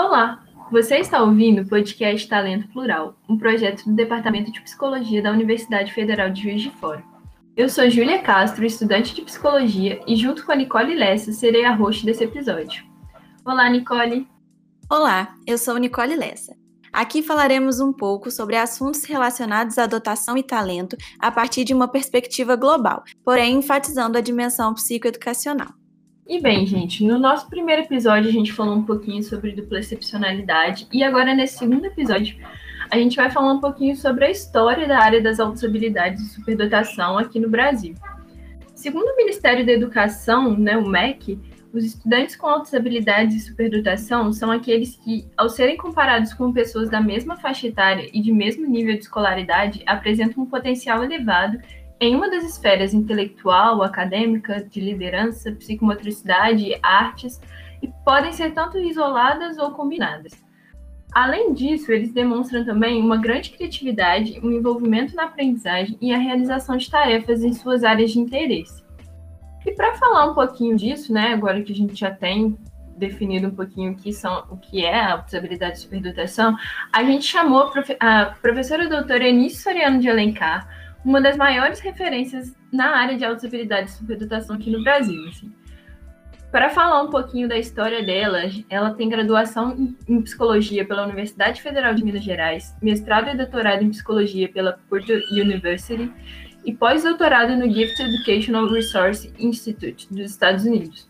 Olá, 0.00 0.44
você 0.70 0.98
está 0.98 1.20
ouvindo 1.20 1.62
o 1.62 1.68
podcast 1.68 2.28
Talento 2.28 2.68
Plural, 2.68 3.16
um 3.28 3.36
projeto 3.36 3.84
do 3.84 3.96
Departamento 3.96 4.52
de 4.52 4.60
Psicologia 4.60 5.20
da 5.20 5.32
Universidade 5.32 5.92
Federal 5.92 6.30
de 6.30 6.40
Juiz 6.40 6.62
de 6.62 6.70
Fora. 6.70 7.02
Eu 7.56 7.68
sou 7.68 7.90
Júlia 7.90 8.22
Castro, 8.22 8.64
estudante 8.64 9.12
de 9.12 9.22
psicologia, 9.22 10.00
e 10.06 10.14
junto 10.14 10.46
com 10.46 10.52
a 10.52 10.54
Nicole 10.54 10.94
Lessa 10.94 11.32
serei 11.32 11.64
a 11.64 11.74
host 11.74 12.06
desse 12.06 12.22
episódio. 12.22 12.84
Olá, 13.44 13.68
Nicole! 13.68 14.28
Olá, 14.88 15.34
eu 15.44 15.58
sou 15.58 15.76
Nicole 15.76 16.14
Lessa. 16.14 16.54
Aqui 16.92 17.20
falaremos 17.20 17.80
um 17.80 17.92
pouco 17.92 18.30
sobre 18.30 18.54
assuntos 18.54 19.02
relacionados 19.02 19.78
à 19.78 19.86
dotação 19.86 20.38
e 20.38 20.44
talento 20.44 20.96
a 21.18 21.32
partir 21.32 21.64
de 21.64 21.74
uma 21.74 21.88
perspectiva 21.88 22.54
global, 22.54 23.02
porém 23.24 23.56
enfatizando 23.56 24.16
a 24.16 24.20
dimensão 24.20 24.72
psicoeducacional. 24.74 25.74
E 26.28 26.42
bem, 26.42 26.66
gente, 26.66 27.02
no 27.02 27.18
nosso 27.18 27.48
primeiro 27.48 27.80
episódio 27.80 28.28
a 28.28 28.32
gente 28.32 28.52
falou 28.52 28.76
um 28.76 28.84
pouquinho 28.84 29.22
sobre 29.22 29.52
dupla 29.52 29.78
excepcionalidade 29.78 30.86
e 30.92 31.02
agora 31.02 31.34
nesse 31.34 31.56
segundo 31.56 31.86
episódio 31.86 32.36
a 32.90 32.98
gente 32.98 33.16
vai 33.16 33.30
falar 33.30 33.54
um 33.54 33.60
pouquinho 33.60 33.96
sobre 33.96 34.26
a 34.26 34.30
história 34.30 34.86
da 34.86 34.98
área 34.98 35.22
das 35.22 35.40
altas 35.40 35.64
habilidades 35.64 36.20
e 36.20 36.28
superdotação 36.34 37.16
aqui 37.16 37.40
no 37.40 37.48
Brasil. 37.48 37.94
Segundo 38.74 39.08
o 39.08 39.16
Ministério 39.16 39.64
da 39.64 39.72
Educação, 39.72 40.54
né, 40.54 40.76
o 40.76 40.86
MEC, 40.86 41.40
os 41.72 41.82
estudantes 41.82 42.36
com 42.36 42.46
altas 42.46 42.74
habilidades 42.74 43.34
e 43.34 43.40
superdotação 43.40 44.30
são 44.30 44.50
aqueles 44.50 44.96
que, 44.96 45.26
ao 45.34 45.48
serem 45.48 45.78
comparados 45.78 46.34
com 46.34 46.52
pessoas 46.52 46.90
da 46.90 47.00
mesma 47.00 47.38
faixa 47.38 47.66
etária 47.66 48.06
e 48.12 48.20
de 48.20 48.32
mesmo 48.32 48.66
nível 48.66 48.92
de 48.92 49.00
escolaridade, 49.00 49.82
apresentam 49.86 50.42
um 50.42 50.46
potencial 50.46 51.02
elevado 51.02 51.58
em 52.00 52.14
uma 52.14 52.30
das 52.30 52.44
esferas 52.44 52.94
intelectual, 52.94 53.82
acadêmica, 53.82 54.62
de 54.62 54.80
liderança, 54.80 55.52
psicomotricidade, 55.52 56.78
artes, 56.82 57.40
e 57.82 57.88
podem 58.04 58.32
ser 58.32 58.52
tanto 58.52 58.78
isoladas 58.78 59.58
ou 59.58 59.70
combinadas. 59.72 60.32
Além 61.12 61.54
disso, 61.54 61.90
eles 61.90 62.12
demonstram 62.12 62.64
também 62.64 63.00
uma 63.00 63.16
grande 63.16 63.50
criatividade, 63.50 64.38
um 64.42 64.50
envolvimento 64.50 65.16
na 65.16 65.24
aprendizagem 65.24 65.96
e 66.00 66.12
a 66.12 66.18
realização 66.18 66.76
de 66.76 66.90
tarefas 66.90 67.42
em 67.42 67.52
suas 67.52 67.82
áreas 67.82 68.10
de 68.10 68.20
interesse. 68.20 68.82
E 69.66 69.72
para 69.72 69.94
falar 69.94 70.30
um 70.30 70.34
pouquinho 70.34 70.76
disso, 70.76 71.12
né, 71.12 71.32
agora 71.32 71.62
que 71.62 71.72
a 71.72 71.76
gente 71.76 71.94
já 71.94 72.10
tem 72.10 72.56
definido 72.96 73.48
um 73.48 73.54
pouquinho 73.54 73.92
o 73.92 73.94
que 73.94 74.12
são, 74.12 74.44
o 74.50 74.56
que 74.56 74.84
é 74.84 75.00
a 75.00 75.24
habilidade 75.34 75.74
de 75.74 75.80
superdotação, 75.80 76.56
a 76.92 77.04
gente 77.04 77.24
chamou 77.24 77.70
a 78.00 78.24
professora 78.42 78.88
doutora 78.88 79.28
Eunice 79.28 79.62
Soriano 79.62 80.00
de 80.00 80.10
Alencar, 80.10 80.68
uma 81.08 81.22
das 81.22 81.38
maiores 81.38 81.80
referências 81.80 82.54
na 82.70 82.90
área 82.94 83.16
de 83.16 83.24
autossabilidade 83.24 83.88
e 83.88 83.92
superdotação 83.92 84.56
aqui 84.56 84.70
no 84.70 84.84
Brasil. 84.84 85.26
Assim. 85.26 85.50
Para 86.52 86.68
falar 86.68 87.02
um 87.02 87.08
pouquinho 87.08 87.48
da 87.48 87.56
história 87.56 88.04
dela, 88.04 88.42
ela 88.68 88.90
tem 88.90 89.08
graduação 89.08 89.74
em 90.06 90.20
psicologia 90.20 90.84
pela 90.84 91.04
Universidade 91.04 91.62
Federal 91.62 91.94
de 91.94 92.04
Minas 92.04 92.22
Gerais, 92.22 92.76
mestrado 92.82 93.30
e 93.30 93.36
doutorado 93.38 93.82
em 93.82 93.88
psicologia 93.88 94.50
pela 94.50 94.78
Purdue 94.86 95.22
University 95.32 96.12
e 96.62 96.74
pós-doutorado 96.74 97.56
no 97.56 97.72
Gift 97.72 97.98
Educational 98.02 98.68
Resource 98.68 99.32
Institute 99.38 100.06
dos 100.10 100.30
Estados 100.30 100.66
Unidos. 100.66 101.08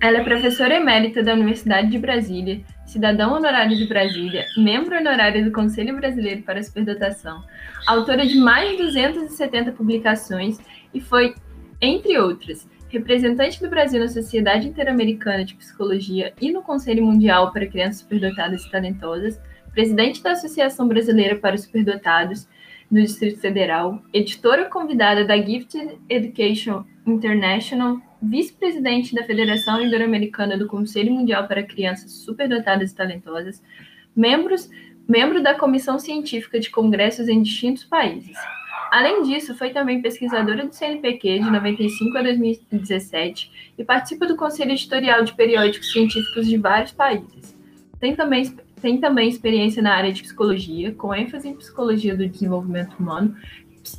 Ela 0.00 0.18
é 0.18 0.24
professora 0.24 0.74
emérita 0.74 1.22
da 1.22 1.34
Universidade 1.34 1.88
de 1.88 1.98
Brasília, 2.00 2.64
cidadão 2.90 3.34
honorário 3.34 3.76
de 3.76 3.86
Brasília, 3.86 4.46
membro 4.56 4.96
honorário 4.96 5.44
do 5.44 5.52
Conselho 5.52 5.96
Brasileiro 5.96 6.42
para 6.42 6.58
a 6.58 6.62
Superdotação, 6.62 7.42
autora 7.86 8.26
de 8.26 8.36
mais 8.36 8.70
de 8.70 8.78
270 8.78 9.72
publicações 9.72 10.58
e 10.92 11.00
foi, 11.00 11.34
entre 11.80 12.18
outras, 12.18 12.68
representante 12.88 13.60
do 13.60 13.70
Brasil 13.70 14.00
na 14.00 14.08
Sociedade 14.08 14.66
Interamericana 14.66 15.44
de 15.44 15.54
Psicologia 15.54 16.32
e 16.40 16.50
no 16.50 16.62
Conselho 16.62 17.06
Mundial 17.06 17.52
para 17.52 17.66
Crianças 17.66 18.00
Superdotadas 18.00 18.64
e 18.64 18.70
Talentosas, 18.70 19.40
presidente 19.72 20.20
da 20.20 20.32
Associação 20.32 20.88
Brasileira 20.88 21.36
para 21.36 21.54
os 21.54 21.62
Superdotados 21.62 22.48
do 22.90 23.00
Distrito 23.00 23.38
Federal, 23.38 24.02
editora 24.12 24.64
convidada 24.64 25.24
da 25.24 25.36
Gifted 25.36 25.96
Education 26.08 26.84
International 27.06 28.00
vice-presidente 28.22 29.14
da 29.14 29.24
Federação 29.24 29.80
Ibero-Americana 29.80 30.56
do 30.58 30.66
Conselho 30.66 31.12
Mundial 31.12 31.46
para 31.46 31.62
Crianças 31.62 32.12
Superdotadas 32.12 32.90
e 32.90 32.94
Talentosas, 32.94 33.62
membros, 34.14 34.68
membro 35.08 35.42
da 35.42 35.54
Comissão 35.54 35.98
Científica 35.98 36.60
de 36.60 36.70
Congressos 36.70 37.28
em 37.28 37.42
distintos 37.42 37.84
países. 37.84 38.36
Além 38.90 39.22
disso, 39.22 39.54
foi 39.56 39.70
também 39.70 40.02
pesquisadora 40.02 40.66
do 40.66 40.74
CNPq 40.74 41.38
de 41.38 41.50
95 41.50 42.18
a 42.18 42.22
2017 42.22 43.72
e 43.78 43.84
participa 43.84 44.26
do 44.26 44.36
Conselho 44.36 44.72
Editorial 44.72 45.22
de 45.22 45.32
Periódicos 45.32 45.92
Científicos 45.92 46.46
de 46.46 46.56
vários 46.56 46.90
países. 46.90 47.56
Tem 48.00 48.16
também, 48.16 48.52
tem 48.82 48.98
também 48.98 49.28
experiência 49.28 49.80
na 49.80 49.94
área 49.94 50.12
de 50.12 50.22
psicologia, 50.22 50.92
com 50.92 51.14
ênfase 51.14 51.48
em 51.48 51.54
psicologia 51.54 52.16
do 52.16 52.28
desenvolvimento 52.28 52.96
humano 52.98 53.36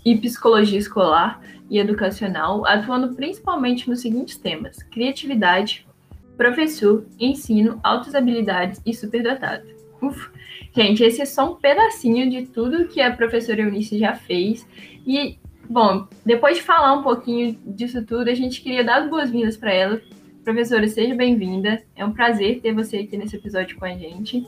e 0.05 0.15
psicologia 0.17 0.77
escolar 0.77 1.41
e 1.71 1.79
educacional, 1.79 2.67
atuando 2.67 3.15
principalmente 3.15 3.89
nos 3.89 4.01
seguintes 4.01 4.37
temas: 4.37 4.83
criatividade, 4.83 5.87
professor, 6.35 7.05
ensino, 7.17 7.79
altas 7.81 8.13
habilidades 8.13 8.81
e 8.85 8.93
superdotado. 8.93 9.65
Uf, 10.01 10.29
gente, 10.75 11.01
esse 11.01 11.21
é 11.21 11.25
só 11.25 11.53
um 11.53 11.55
pedacinho 11.55 12.29
de 12.29 12.45
tudo 12.47 12.87
que 12.87 12.99
a 12.99 13.15
professora 13.15 13.61
Eunice 13.61 13.97
já 13.97 14.15
fez. 14.15 14.67
E, 15.07 15.37
bom, 15.69 16.07
depois 16.25 16.57
de 16.57 16.63
falar 16.63 16.93
um 16.93 17.03
pouquinho 17.03 17.57
disso 17.65 18.03
tudo, 18.05 18.29
a 18.29 18.35
gente 18.35 18.61
queria 18.61 18.83
dar 18.83 19.03
as 19.03 19.09
boas-vindas 19.09 19.55
para 19.55 19.71
ela. 19.71 20.01
Professora, 20.43 20.87
seja 20.87 21.15
bem-vinda. 21.15 21.81
É 21.95 22.03
um 22.03 22.11
prazer 22.11 22.59
ter 22.59 22.73
você 22.73 22.97
aqui 22.97 23.15
nesse 23.15 23.37
episódio 23.37 23.77
com 23.77 23.85
a 23.85 23.95
gente. 23.95 24.45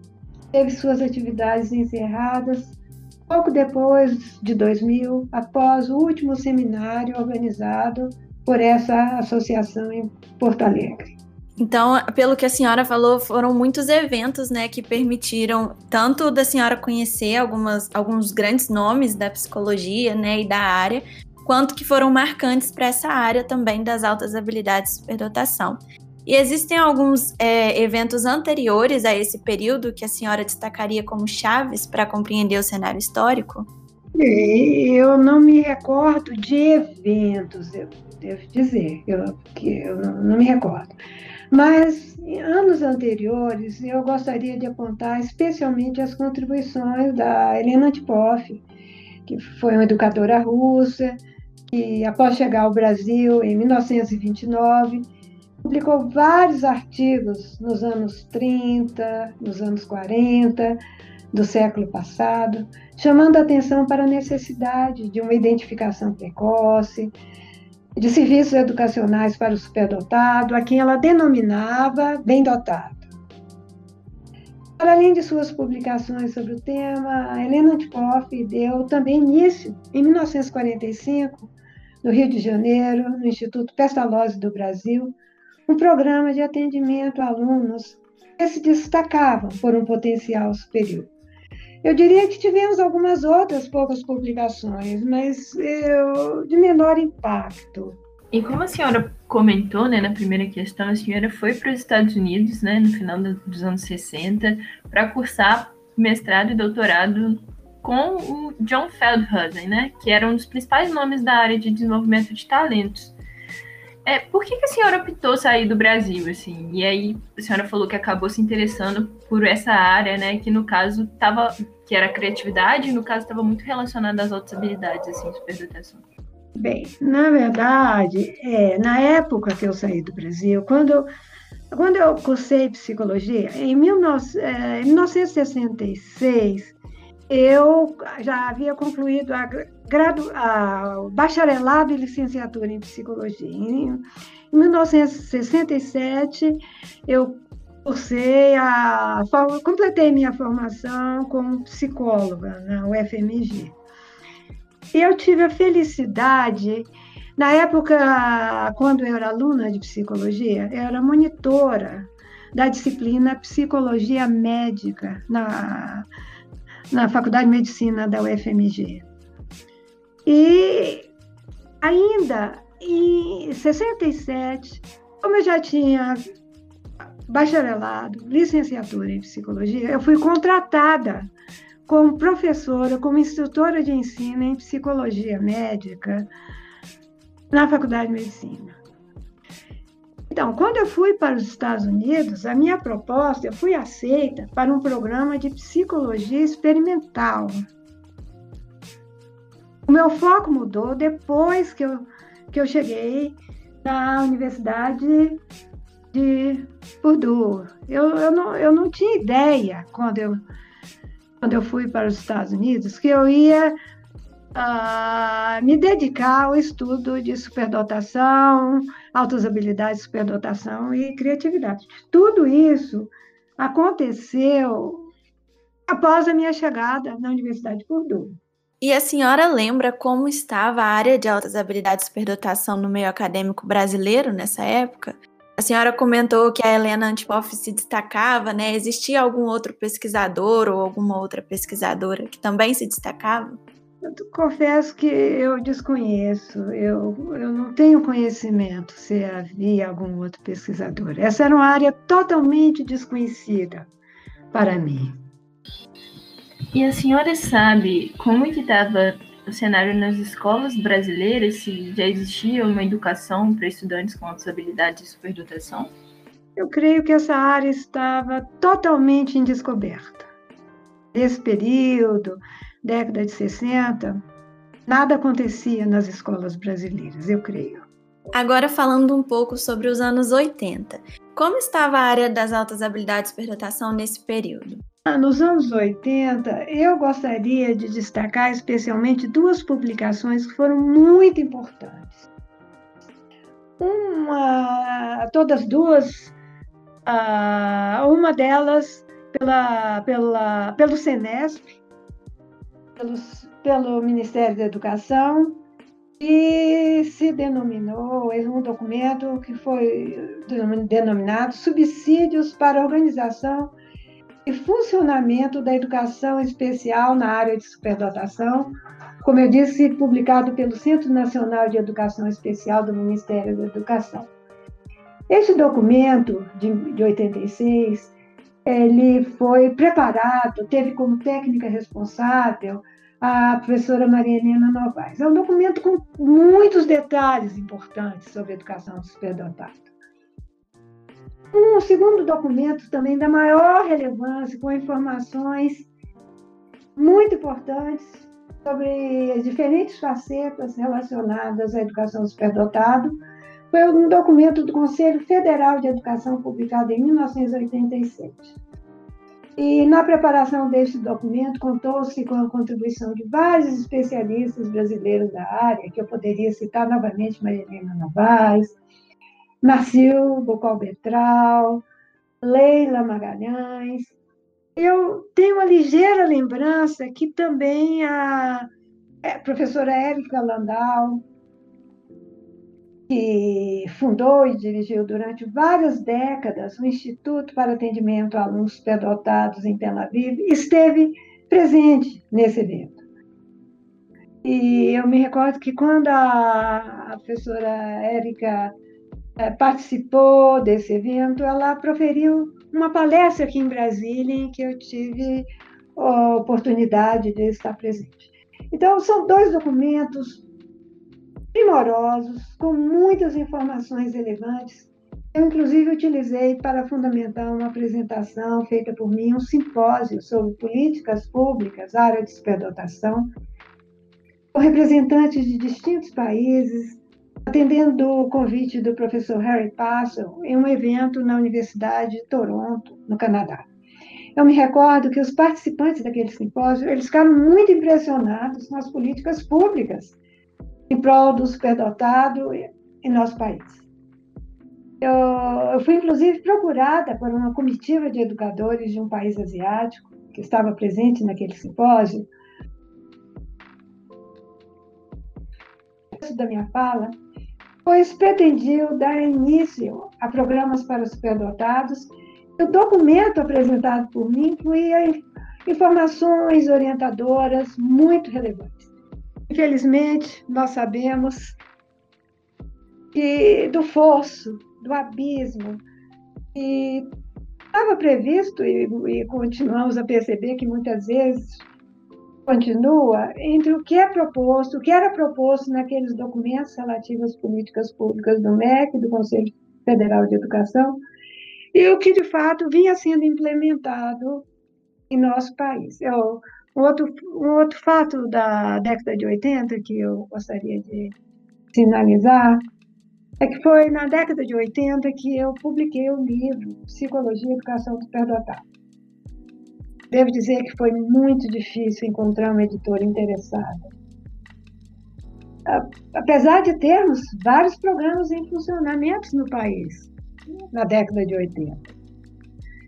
teve 0.53 0.71
suas 0.71 1.01
atividades 1.01 1.73
encerradas 1.73 2.76
pouco 3.29 3.51
depois 3.51 4.41
de 4.43 4.55
2000, 4.55 5.29
após 5.33 5.91
o 5.91 5.97
último 5.97 6.37
seminário 6.37 7.17
organizado 7.19 8.11
por 8.45 8.61
essa 8.61 9.19
associação 9.19 9.93
em 9.93 10.09
Porto 10.39 10.63
Alegre. 10.63 11.17
Então, 11.59 11.99
pelo 12.15 12.37
que 12.37 12.45
a 12.45 12.51
senhora 12.51 12.85
falou, 12.85 13.19
foram 13.19 13.55
muitos 13.55 13.89
eventos, 13.89 14.51
né, 14.51 14.69
que 14.69 14.83
permitiram 14.83 15.75
tanto 15.89 16.31
da 16.31 16.45
senhora 16.45 16.77
conhecer 16.77 17.37
algumas, 17.37 17.89
alguns 17.95 18.31
grandes 18.31 18.69
nomes 18.69 19.15
da 19.15 19.31
psicologia, 19.31 20.15
né, 20.15 20.43
e 20.43 20.49
da 20.49 20.59
área, 20.59 21.03
quanto 21.47 21.75
que 21.75 21.85
foram 21.85 22.11
marcantes 22.11 22.71
para 22.71 22.87
essa 22.87 23.09
área 23.09 23.43
também 23.43 23.83
das 23.83 24.05
altas 24.05 24.35
habilidades 24.35 24.93
de 24.93 24.99
superdotação. 24.99 25.79
E 26.27 26.35
existem 26.35 26.77
alguns 26.77 27.35
é, 27.39 27.81
eventos 27.81 28.25
anteriores 28.25 29.05
a 29.05 29.15
esse 29.15 29.39
período 29.39 29.93
que 29.93 30.05
a 30.05 30.09
senhora 30.09 30.45
destacaria 30.45 31.03
como 31.05 31.29
chaves 31.29 31.87
para 31.87 32.05
compreender 32.05 32.59
o 32.59 32.63
cenário 32.65 32.99
histórico? 32.99 33.65
Eu 34.19 35.17
não 35.17 35.39
me 35.39 35.61
recordo 35.61 36.33
de 36.33 36.57
eventos, 36.57 37.73
eu 37.75 37.89
devo 38.19 38.47
dizer, 38.49 39.05
eu, 39.07 39.39
que 39.55 39.83
eu 39.83 39.97
não, 39.97 40.23
não 40.23 40.39
me 40.39 40.45
recordo. 40.45 40.95
Mas 41.51 42.19
em 42.27 42.41
anos 42.41 42.83
anteriores, 42.83 43.81
eu 43.85 44.03
gostaria 44.03 44.59
de 44.59 44.67
apontar 44.67 45.21
especialmente 45.21 46.01
as 46.01 46.13
contribuições 46.13 47.15
da 47.15 47.61
Helena 47.61 47.93
Tipoff, 47.93 48.61
que 49.25 49.39
foi 49.61 49.75
uma 49.75 49.85
educadora 49.85 50.41
russa, 50.41 51.17
que 51.69 52.05
após 52.05 52.37
chegar 52.37 52.63
ao 52.63 52.75
Brasil 52.75 53.45
em 53.45 53.57
1929, 53.57 55.03
publicou 55.67 56.09
vários 56.09 56.63
artigos 56.63 57.59
nos 57.59 57.83
anos 57.83 58.23
30, 58.31 59.35
nos 59.41 59.61
anos 59.61 59.85
40 59.85 60.79
do 61.33 61.45
século 61.45 61.89
passado, 61.89 62.69
chamando 62.97 63.37
a 63.37 63.41
atenção 63.41 63.85
para 63.85 64.05
a 64.05 64.07
necessidade 64.07 65.09
de 65.09 65.21
uma 65.21 65.35
identificação 65.35 66.15
precoce, 66.15 67.11
de 67.97 68.09
serviços 68.09 68.53
educacionais 68.53 69.37
para 69.37 69.55
o 69.55 69.57
superdotado, 69.57 70.55
a 70.55 70.61
quem 70.61 70.79
ela 70.79 70.95
denominava 70.95 72.23
bem 72.25 72.45
dotado. 72.45 72.95
Para 74.79 74.93
além 74.93 75.15
de 75.15 75.23
suas 75.23 75.51
publicações 75.51 76.33
sobre 76.33 76.53
o 76.53 76.61
tema, 76.61 77.33
a 77.33 77.45
Helena 77.45 77.75
Antikoff 77.75 78.45
deu 78.45 78.85
também 78.85 79.17
início, 79.17 79.77
em 79.93 80.03
1945, 80.05 81.51
no 82.05 82.13
Rio 82.13 82.29
de 82.29 82.39
Janeiro, 82.39 83.11
no 83.19 83.27
Instituto 83.27 83.75
Pestalozzi 83.75 84.39
do 84.39 84.53
Brasil, 84.53 85.13
um 85.69 85.77
programa 85.77 86.33
de 86.33 86.41
atendimento 86.41 87.21
a 87.21 87.27
alunos 87.27 87.99
que 88.39 88.47
se 88.49 88.61
destacavam 88.61 89.51
por 89.61 89.75
um 89.75 89.85
potencial 89.85 90.53
superior. 90.55 91.07
Eu 91.83 91.95
diria 91.95 92.27
que 92.29 92.39
tivemos 92.39 92.79
algumas 92.81 93.23
outras 93.23 93.69
poucas 93.69 94.03
publicações, 94.03 95.05
mas 95.05 95.55
eu, 95.55 96.47
de 96.47 96.57
menor 96.57 96.99
impacto. 96.99 97.97
E 98.33 98.43
como 98.43 98.63
a 98.63 98.67
senhora 98.67 99.15
comentou, 99.29 99.89
né, 99.89 100.01
na 100.01 100.11
primeira 100.11 100.47
questão, 100.47 100.89
a 100.89 100.97
senhora 100.97 101.31
foi 101.31 101.55
para 101.55 101.73
os 101.73 101.79
Estados 101.79 102.17
Unidos, 102.17 102.61
né, 102.61 102.81
no 102.81 102.89
final 102.89 103.19
dos 103.47 103.63
anos 103.63 103.83
60, 103.83 104.59
para 104.91 105.09
cursar 105.09 105.73
mestrado 105.97 106.51
e 106.51 106.57
doutorado 106.57 107.41
com 107.83 108.17
o 108.17 108.55
John 108.61 108.89
Feldhusen, 108.91 109.69
né, 109.69 109.93
que 110.03 110.11
era 110.11 110.29
um 110.29 110.35
dos 110.35 110.45
principais 110.45 110.93
nomes 110.93 111.23
da 111.23 111.35
área 111.35 111.59
de 111.59 111.71
desenvolvimento 111.71 112.35
de 112.35 112.47
talentos. 112.47 113.15
É, 114.07 114.21
por 114.21 114.45
que, 114.45 114.57
que, 114.57 114.65
a 114.65 114.69
senhora 114.69 114.99
optou 114.99 115.37
sair 115.37 115.67
do 115.67 115.75
Brasil, 115.75 116.31
assim? 116.31 116.71
E 116.73 116.85
aí 116.85 117.17
a 117.37 117.43
senhora 117.43 117.67
falou 117.67 117.89
que 117.89 117.97
acabou 117.97 118.31
se 118.31 118.41
interessando 118.41 119.09
por 119.29 119.45
essa 119.45 119.73
área, 119.73 120.17
né? 120.17 120.39
Que 120.39 120.49
no 120.49 120.63
caso 120.65 121.11
estava, 121.13 121.53
que 121.85 121.95
era 121.95 122.07
a 122.07 122.13
criatividade, 122.13 122.93
no 122.93 123.03
caso 123.03 123.23
estava 123.23 123.43
muito 123.43 123.65
relacionada 123.65 124.23
às 124.23 124.31
outras 124.31 124.55
habilidades, 124.55 125.09
assim, 125.09 125.33
superdotação. 125.33 125.99
Bem, 126.57 126.87
na 127.01 127.31
verdade, 127.31 128.39
é, 128.43 128.79
na 128.79 129.01
época 129.01 129.57
que 129.57 129.67
eu 129.67 129.73
saí 129.73 130.01
do 130.01 130.15
Brasil, 130.15 130.63
quando 130.63 131.05
quando 131.75 131.97
eu 131.97 132.15
cursei 132.15 132.71
psicologia, 132.71 133.51
em 133.57 133.77
19, 133.79 134.39
é, 134.39 134.83
1966, 134.85 136.77
eu 137.29 137.97
já 138.21 138.49
havia 138.49 138.73
concluído 138.75 139.33
a, 139.33 139.51
gradu, 139.89 140.31
a 140.35 141.09
bacharelado 141.11 141.93
e 141.93 141.97
licenciatura 141.97 142.73
em 142.73 142.81
psicologia. 142.81 143.49
Em, 143.49 144.01
em 144.53 144.57
1967, 144.57 146.59
eu 147.07 147.37
cursei 147.85 148.57
a, 148.57 149.23
completei 149.65 150.11
minha 150.11 150.33
formação 150.33 151.25
como 151.27 151.63
psicóloga 151.65 152.59
na 152.61 152.89
UFMG. 152.89 153.71
E 154.95 155.03
eu 155.03 155.17
tive 155.17 155.43
a 155.45 155.51
felicidade, 155.51 156.85
na 157.37 157.53
época, 157.53 158.73
quando 158.77 159.05
eu 159.05 159.17
era 159.17 159.29
aluna 159.29 159.71
de 159.71 159.79
psicologia, 159.79 160.71
eu 160.73 160.81
era 160.81 161.03
monitora 161.03 162.09
da 162.55 162.69
disciplina 162.69 163.37
Psicologia 163.37 164.27
Médica 164.27 165.23
na 165.29 166.05
na 166.93 167.09
Faculdade 167.09 167.45
de 167.45 167.51
Medicina 167.51 168.09
da 168.09 168.23
UFMG. 168.23 169.03
E 170.27 171.09
ainda 171.81 172.59
em 172.81 173.53
67, 173.53 174.83
como 175.23 175.37
eu 175.37 175.45
já 175.45 175.61
tinha 175.61 176.15
bacharelado, 177.29 178.27
licenciatura 178.27 179.11
em 179.11 179.21
psicologia, 179.21 179.91
eu 179.91 180.01
fui 180.01 180.19
contratada 180.19 181.29
como 181.87 182.19
professora, 182.19 182.99
como 182.99 183.19
instrutora 183.19 183.83
de 183.83 183.93
ensino 183.93 184.43
em 184.43 184.57
psicologia 184.57 185.41
médica 185.41 186.29
na 187.51 187.69
Faculdade 187.69 188.09
de 188.09 188.15
Medicina. 188.15 188.77
Então, 190.31 190.53
quando 190.53 190.77
eu 190.77 190.87
fui 190.87 191.15
para 191.15 191.37
os 191.37 191.45
Estados 191.45 191.87
Unidos, 191.87 192.45
a 192.45 192.55
minha 192.55 192.77
proposta, 192.77 193.47
eu 193.47 193.53
fui 193.53 193.75
aceita 193.75 194.47
para 194.55 194.73
um 194.73 194.81
programa 194.81 195.39
de 195.39 195.49
psicologia 195.51 196.43
experimental. 196.43 197.47
O 199.89 199.93
meu 199.93 200.11
foco 200.11 200.53
mudou 200.53 200.95
depois 200.95 201.73
que 201.73 201.85
eu, 201.85 202.07
que 202.51 202.61
eu 202.61 202.67
cheguei 202.67 203.35
na 203.85 204.23
Universidade 204.23 205.41
de 206.13 206.67
Purdue. 207.01 207.69
Eu, 207.89 208.17
eu, 208.17 208.31
não, 208.33 208.57
eu 208.57 208.73
não 208.73 208.91
tinha 208.91 209.17
ideia, 209.23 209.85
quando 209.93 210.19
eu, 210.19 210.37
quando 211.39 211.53
eu 211.53 211.63
fui 211.63 211.87
para 211.87 212.09
os 212.09 212.19
Estados 212.19 212.53
Unidos, 212.53 212.99
que 212.99 213.09
eu 213.09 213.29
ia 213.29 213.75
uh, 214.57 215.65
me 215.65 215.77
dedicar 215.77 216.47
ao 216.47 216.57
estudo 216.57 217.23
de 217.23 217.37
superdotação, 217.37 218.81
altas 219.15 219.45
habilidades, 219.45 220.03
superdotação 220.03 220.95
e 220.95 221.15
criatividade. 221.15 221.87
Tudo 222.11 222.47
isso 222.47 223.09
aconteceu 223.57 225.13
após 225.87 226.27
a 226.27 226.35
minha 226.35 226.53
chegada 226.53 227.17
na 227.21 227.31
Universidade 227.31 227.79
de 227.79 227.85
Purdue. 227.85 228.35
E 228.81 228.93
a 228.93 229.01
senhora 229.01 229.47
lembra 229.47 229.91
como 229.91 230.29
estava 230.29 230.83
a 230.83 230.87
área 230.87 231.19
de 231.19 231.27
altas 231.27 231.57
habilidades 231.57 232.05
e 232.05 232.09
superdotação 232.09 232.77
no 232.77 232.91
meio 232.91 233.09
acadêmico 233.09 233.67
brasileiro 233.67 234.35
nessa 234.35 234.63
época? 234.65 235.17
A 235.57 235.63
senhora 235.63 235.95
comentou 235.95 236.53
que 236.53 236.63
a 236.63 236.75
Helena 236.75 237.07
Antipoff 237.07 237.57
se 237.57 237.73
destacava, 237.73 238.53
né? 238.53 238.75
Existia 238.75 239.23
algum 239.23 239.45
outro 239.45 239.73
pesquisador 239.73 240.69
ou 240.69 240.83
alguma 240.83 241.19
outra 241.19 241.41
pesquisadora 241.41 242.27
que 242.27 242.39
também 242.39 242.75
se 242.75 242.87
destacava? 242.87 243.59
Eu 244.03 244.13
confesso 244.31 244.95
que 244.95 245.07
eu 245.07 245.59
desconheço, 245.63 246.59
eu, 246.71 247.17
eu 247.35 247.51
não 247.51 247.73
tenho 247.73 248.03
conhecimento 248.03 248.93
se 248.93 249.25
havia 249.25 249.89
algum 249.89 250.19
outro 250.19 250.43
pesquisador. 250.43 251.19
Essa 251.19 251.45
era 251.45 251.57
uma 251.57 251.67
área 251.67 251.91
totalmente 251.91 252.85
desconhecida 252.85 253.89
para 254.53 254.79
mim. 254.79 255.26
E 256.77 256.85
a 256.85 256.93
senhora 256.93 257.35
sabe 257.35 258.15
como 258.19 258.45
que 258.53 258.61
estava 258.61 259.15
o 259.49 259.51
cenário 259.51 259.95
nas 259.95 260.17
escolas 260.17 260.77
brasileiras, 260.77 261.55
se 261.55 261.91
já 261.95 262.07
existia 262.07 262.67
uma 262.67 262.85
educação 262.85 263.55
para 263.55 263.67
estudantes 263.67 264.15
com 264.15 264.27
altas 264.27 264.47
habilidades 264.47 265.05
de 265.05 265.09
superdotação? 265.09 265.89
Eu 266.55 266.69
creio 266.69 267.03
que 267.03 267.13
essa 267.13 267.35
área 267.35 267.71
estava 267.71 268.43
totalmente 268.61 269.39
em 269.39 269.43
descoberta. 269.43 270.27
Nesse 271.15 271.41
período, 271.41 272.39
década 272.85 273.25
de 273.25 273.33
60, 273.33 274.23
nada 274.87 275.15
acontecia 275.15 275.87
nas 275.87 276.07
escolas 276.07 276.57
brasileiras, 276.57 277.31
eu 277.31 277.41
creio. 277.41 277.87
Agora 278.35 278.69
falando 278.69 279.17
um 279.17 279.23
pouco 279.23 279.57
sobre 279.57 279.89
os 279.89 279.99
anos 279.99 280.31
80. 280.31 281.01
Como 281.35 281.57
estava 281.57 281.97
a 281.97 282.03
área 282.03 282.29
das 282.29 282.53
altas 282.53 282.83
habilidades 282.83 283.31
de 283.31 283.37
superdotação 283.37 283.95
nesse 283.95 284.21
período? 284.21 284.77
Nos 285.15 285.41
anos 285.41 285.71
80, 285.71 286.65
eu 286.69 286.99
gostaria 286.99 287.77
de 287.77 287.89
destacar 287.89 288.51
especialmente 288.51 289.29
duas 289.29 289.63
publicações 289.63 290.45
que 290.45 290.55
foram 290.55 290.81
muito 290.81 291.41
importantes. 291.41 292.29
Uma, 293.79 295.29
todas 295.33 295.65
duas, 295.69 296.35
uma 298.09 298.33
delas 298.33 299.07
pela, 299.31 300.01
pela, 300.01 300.73
pelo 300.73 300.97
Senesp, 300.97 301.63
pelos, 302.97 303.49
pelo 303.63 304.03
Ministério 304.03 304.57
da 304.57 304.65
Educação, 304.65 305.55
e 306.19 307.05
se 307.05 307.31
denominou, 307.31 308.33
é 308.33 308.41
um 308.41 308.61
documento 308.61 309.39
que 309.41 309.55
foi 309.55 310.43
denominado 310.89 311.55
Subsídios 311.55 312.55
para 312.55 312.81
a 312.81 312.85
Organização 312.85 313.71
e 314.47 314.53
funcionamento 314.53 315.61
da 315.61 315.75
educação 315.75 316.41
especial 316.41 317.17
na 317.17 317.27
área 317.27 317.57
de 317.57 317.65
superdotação, 317.65 318.73
como 319.25 319.41
eu 319.41 319.51
disse, 319.51 319.91
publicado 319.91 320.53
pelo 320.53 320.77
Centro 320.77 321.13
Nacional 321.13 321.69
de 321.69 321.77
Educação 321.77 322.29
Especial 322.29 322.85
do 322.85 322.95
Ministério 322.95 323.57
da 323.57 323.65
Educação. 323.65 324.29
Este 325.29 325.53
documento 325.55 326.49
de, 326.61 326.73
de 326.93 327.03
86, 327.03 328.15
ele 328.65 329.25
foi 329.25 329.71
preparado, 329.71 330.65
teve 330.69 330.93
como 330.93 331.19
técnica 331.19 331.69
responsável 331.69 332.83
a 333.21 333.57
professora 333.57 334.07
Maria 334.07 334.39
Helena 334.39 334.71
Novaes. 334.71 335.21
É 335.21 335.27
um 335.27 335.35
documento 335.35 335.81
com 335.81 336.01
muitos 336.17 336.87
detalhes 336.87 337.59
importantes 337.59 338.33
sobre 338.33 338.53
a 338.53 338.55
educação 338.55 339.03
superdotada. 339.03 339.96
Um 341.59 341.81
segundo 341.81 342.27
documento 342.27 342.91
também 342.91 343.17
da 343.17 343.31
maior 343.31 343.87
relevância, 343.87 344.61
com 344.61 344.71
informações 344.71 345.89
muito 346.95 347.37
importantes 347.37 348.07
sobre 348.63 349.33
as 349.33 349.43
diferentes 349.43 349.99
facetas 349.99 350.77
relacionadas 350.77 351.75
à 351.75 351.81
educação 351.81 352.27
superdotada, 352.27 353.11
foi 353.71 353.89
um 353.89 354.07
documento 354.07 354.67
do 354.67 354.73
Conselho 354.73 355.21
Federal 355.21 355.81
de 355.81 355.89
Educação 355.89 356.43
publicado 356.43 356.93
em 356.93 357.03
1987. 357.03 358.55
E 359.57 359.87
na 359.87 360.05
preparação 360.05 360.69
deste 360.69 360.99
documento 360.99 361.59
contou-se 361.59 362.23
com 362.27 362.35
a 362.35 362.51
contribuição 362.51 363.15
de 363.15 363.27
vários 363.29 363.81
especialistas 363.81 364.69
brasileiros 364.69 365.33
da 365.33 365.43
área, 365.43 365.91
que 365.91 365.99
eu 365.99 366.05
poderia 366.05 366.53
citar 366.53 366.87
novamente 366.87 367.43
Maria 367.43 367.63
Helena 367.63 367.95
Novaes, 367.95 368.77
Marcio 369.67 370.41
Bocol 370.43 370.79
Betral, 370.79 371.83
Leila 372.41 373.03
Magalhães. 373.03 374.03
Eu 374.77 375.23
tenho 375.35 375.57
uma 375.57 375.65
ligeira 375.65 376.25
lembrança 376.25 377.09
que 377.11 377.33
também 377.33 378.05
a 378.05 378.69
é, 379.25 379.39
professora 379.39 379.93
Érica 379.93 380.41
Landau, 380.41 381.21
que 383.09 383.87
fundou 383.99 384.47
e 384.47 384.57
dirigiu 384.57 385.05
durante 385.05 385.45
várias 385.45 386.01
décadas 386.01 386.79
o 386.79 386.87
Instituto 386.87 387.53
para 387.53 387.73
Atendimento 387.73 388.37
a 388.37 388.45
Alunos 388.45 388.75
Superdotados 388.75 389.65
em 389.65 389.77
Tel 389.77 389.99
Aviv, 389.99 390.39
esteve 390.49 391.13
presente 391.49 392.25
nesse 392.31 392.61
evento. 392.61 393.05
E 394.45 394.97
eu 394.97 395.09
me 395.09 395.19
recordo 395.19 395.59
que 395.59 395.73
quando 395.73 396.07
a, 396.07 397.13
a 397.13 397.17
professora 397.17 397.69
Érica 397.69 398.73
participou 399.59 400.63
desse 400.63 400.95
evento, 400.95 401.43
ela 401.43 401.77
proferiu 401.77 402.55
uma 402.73 402.91
palestra 402.91 403.45
aqui 403.45 403.59
em 403.59 403.69
Brasília, 403.69 404.35
em 404.35 404.51
que 404.51 404.63
eu 404.63 404.79
tive 404.79 405.45
a 405.97 406.37
oportunidade 406.37 407.33
de 407.33 407.43
estar 407.43 407.75
presente. 407.77 408.31
Então, 408.73 408.99
são 409.01 409.27
dois 409.27 409.53
documentos 409.53 410.45
primorosos, 411.53 412.55
com 412.59 412.73
muitas 412.73 413.37
informações 413.37 414.15
relevantes. 414.15 414.91
Eu, 415.33 415.47
inclusive, 415.47 415.91
utilizei 415.91 416.57
para 416.57 416.89
fundamentar 416.89 417.55
uma 417.55 417.67
apresentação 417.67 418.65
feita 418.67 418.95
por 418.95 419.09
mim, 419.09 419.35
um 419.35 419.41
simpósio 419.41 420.21
sobre 420.23 420.55
políticas 420.55 421.27
públicas, 421.27 421.95
área 421.95 422.23
de 422.23 422.31
superdotação, 422.31 423.31
com 424.53 424.61
representantes 424.61 425.45
de 425.45 425.59
distintos 425.59 426.11
países, 426.11 426.99
atendendo 427.47 428.11
o 428.11 428.29
convite 428.29 428.81
do 428.81 428.95
professor 428.95 429.39
Harry 429.39 429.71
Parsons 429.71 430.43
em 430.43 430.57
um 430.57 430.67
evento 430.67 431.25
na 431.25 431.37
Universidade 431.37 432.17
de 432.17 432.27
Toronto, 432.27 432.99
no 433.09 433.17
Canadá. 433.17 433.65
Eu 434.37 434.45
me 434.45 434.53
recordo 434.53 435.11
que 435.11 435.21
os 435.21 435.31
participantes 435.31 436.03
daquele 436.03 436.29
simpósio, 436.29 436.91
eles 436.91 437.07
ficaram 437.07 437.33
muito 437.33 437.71
impressionados 437.71 438.69
com 438.69 438.77
as 438.77 438.91
políticas 438.91 439.43
públicas 439.45 440.19
em 440.91 441.01
prol 441.01 441.35
do 441.35 441.47
superdotado 441.47 442.53
em 442.53 443.11
nosso 443.11 443.39
país. 443.39 443.63
Eu, 445.01 445.13
eu 445.73 445.81
fui, 445.81 445.95
inclusive, 445.95 446.41
procurada 446.41 447.17
por 447.17 447.29
uma 447.29 447.55
comitiva 447.55 448.11
de 448.11 448.23
educadores 448.23 448.93
de 448.93 449.01
um 449.01 449.09
país 449.09 449.39
asiático 449.39 450.11
que 450.35 450.41
estava 450.41 450.73
presente 450.73 451.25
naquele 451.25 451.55
simpósio. 451.55 452.27
da 456.35 456.45
minha 456.45 456.67
fala 456.73 457.09
pois 457.87 458.13
pretendiam 458.13 458.99
dar 458.99 459.17
início 459.23 460.11
a 460.21 460.27
programas 460.27 460.83
para 460.83 461.07
superdotados. 461.07 462.09
O 462.61 462.67
documento 462.67 463.41
apresentado 463.41 464.11
por 464.11 464.29
mim 464.29 464.49
incluía 464.49 465.23
informações 465.69 466.69
orientadoras 466.69 467.77
muito 467.79 468.29
relevantes. 468.29 468.91
Infelizmente, 469.49 470.45
nós 470.49 470.71
sabemos 470.71 471.57
e 473.15 473.69
do 473.69 473.85
fosso, 473.85 474.59
do 474.83 474.93
abismo. 474.93 475.79
E 476.57 477.05
estava 477.67 477.95
previsto, 477.95 478.65
e, 478.65 478.89
e 479.07 479.25
continuamos 479.27 479.97
a 479.97 480.05
perceber 480.05 480.57
que 480.57 480.67
muitas 480.67 481.07
vezes 481.07 481.57
continua, 482.47 483.33
entre 483.37 483.75
o 483.75 483.83
que 483.83 483.97
é 483.97 484.09
proposto, 484.09 484.79
o 484.79 484.81
que 484.81 484.91
era 484.91 485.11
proposto 485.11 485.69
naqueles 485.71 486.15
documentos 486.15 486.77
relativos 486.77 487.33
às 487.33 487.37
políticas 487.37 487.93
públicas 487.93 488.41
do 488.41 488.57
MEC, 488.57 488.99
do 488.99 489.11
Conselho 489.11 489.53
Federal 489.85 490.27
de 490.27 490.37
Educação, 490.37 490.97
e 491.75 491.89
o 491.89 491.99
que 491.99 492.13
de 492.13 492.25
fato 492.25 492.69
vinha 492.71 492.95
sendo 492.95 493.25
implementado 493.25 494.45
em 495.11 495.19
nosso 495.19 495.55
país. 495.57 496.01
Eu, 496.01 496.41
um, 496.77 496.83
outro, 496.83 497.13
um 497.35 497.59
outro 497.59 497.79
fato 497.81 498.29
da 498.29 498.79
década 498.79 499.17
de 499.17 499.27
80 499.27 499.81
que 499.85 499.99
eu 499.99 500.27
gostaria 500.31 500.81
de 500.81 501.11
sinalizar 501.75 502.59
é 503.41 503.47
que 503.49 503.61
foi 503.61 503.91
na 503.91 504.07
década 504.07 504.45
de 504.45 504.55
80 504.55 505.11
que 505.17 505.37
eu 505.37 505.53
publiquei 505.61 506.09
o 506.11 506.25
livro 506.25 506.77
Psicologia 506.87 507.51
e 507.51 507.53
Educação 507.55 508.01
Superdotado. 508.01 508.76
Devo 510.11 510.31
dizer 510.31 510.63
que 510.63 510.77
foi 510.77 510.93
muito 510.93 511.47
difícil 511.49 512.09
encontrar 512.09 512.53
uma 512.53 512.63
editora 512.63 513.05
interessada. 513.05 513.97
Apesar 516.15 516.63
de 516.63 516.79
termos 516.79 517.21
vários 517.45 517.77
programas 517.81 518.31
em 518.31 518.49
funcionamento 518.49 519.37
no 519.37 519.45
país, 519.47 520.11
na 520.73 520.85
década 520.85 521.27
de 521.27 521.35
80. 521.35 521.97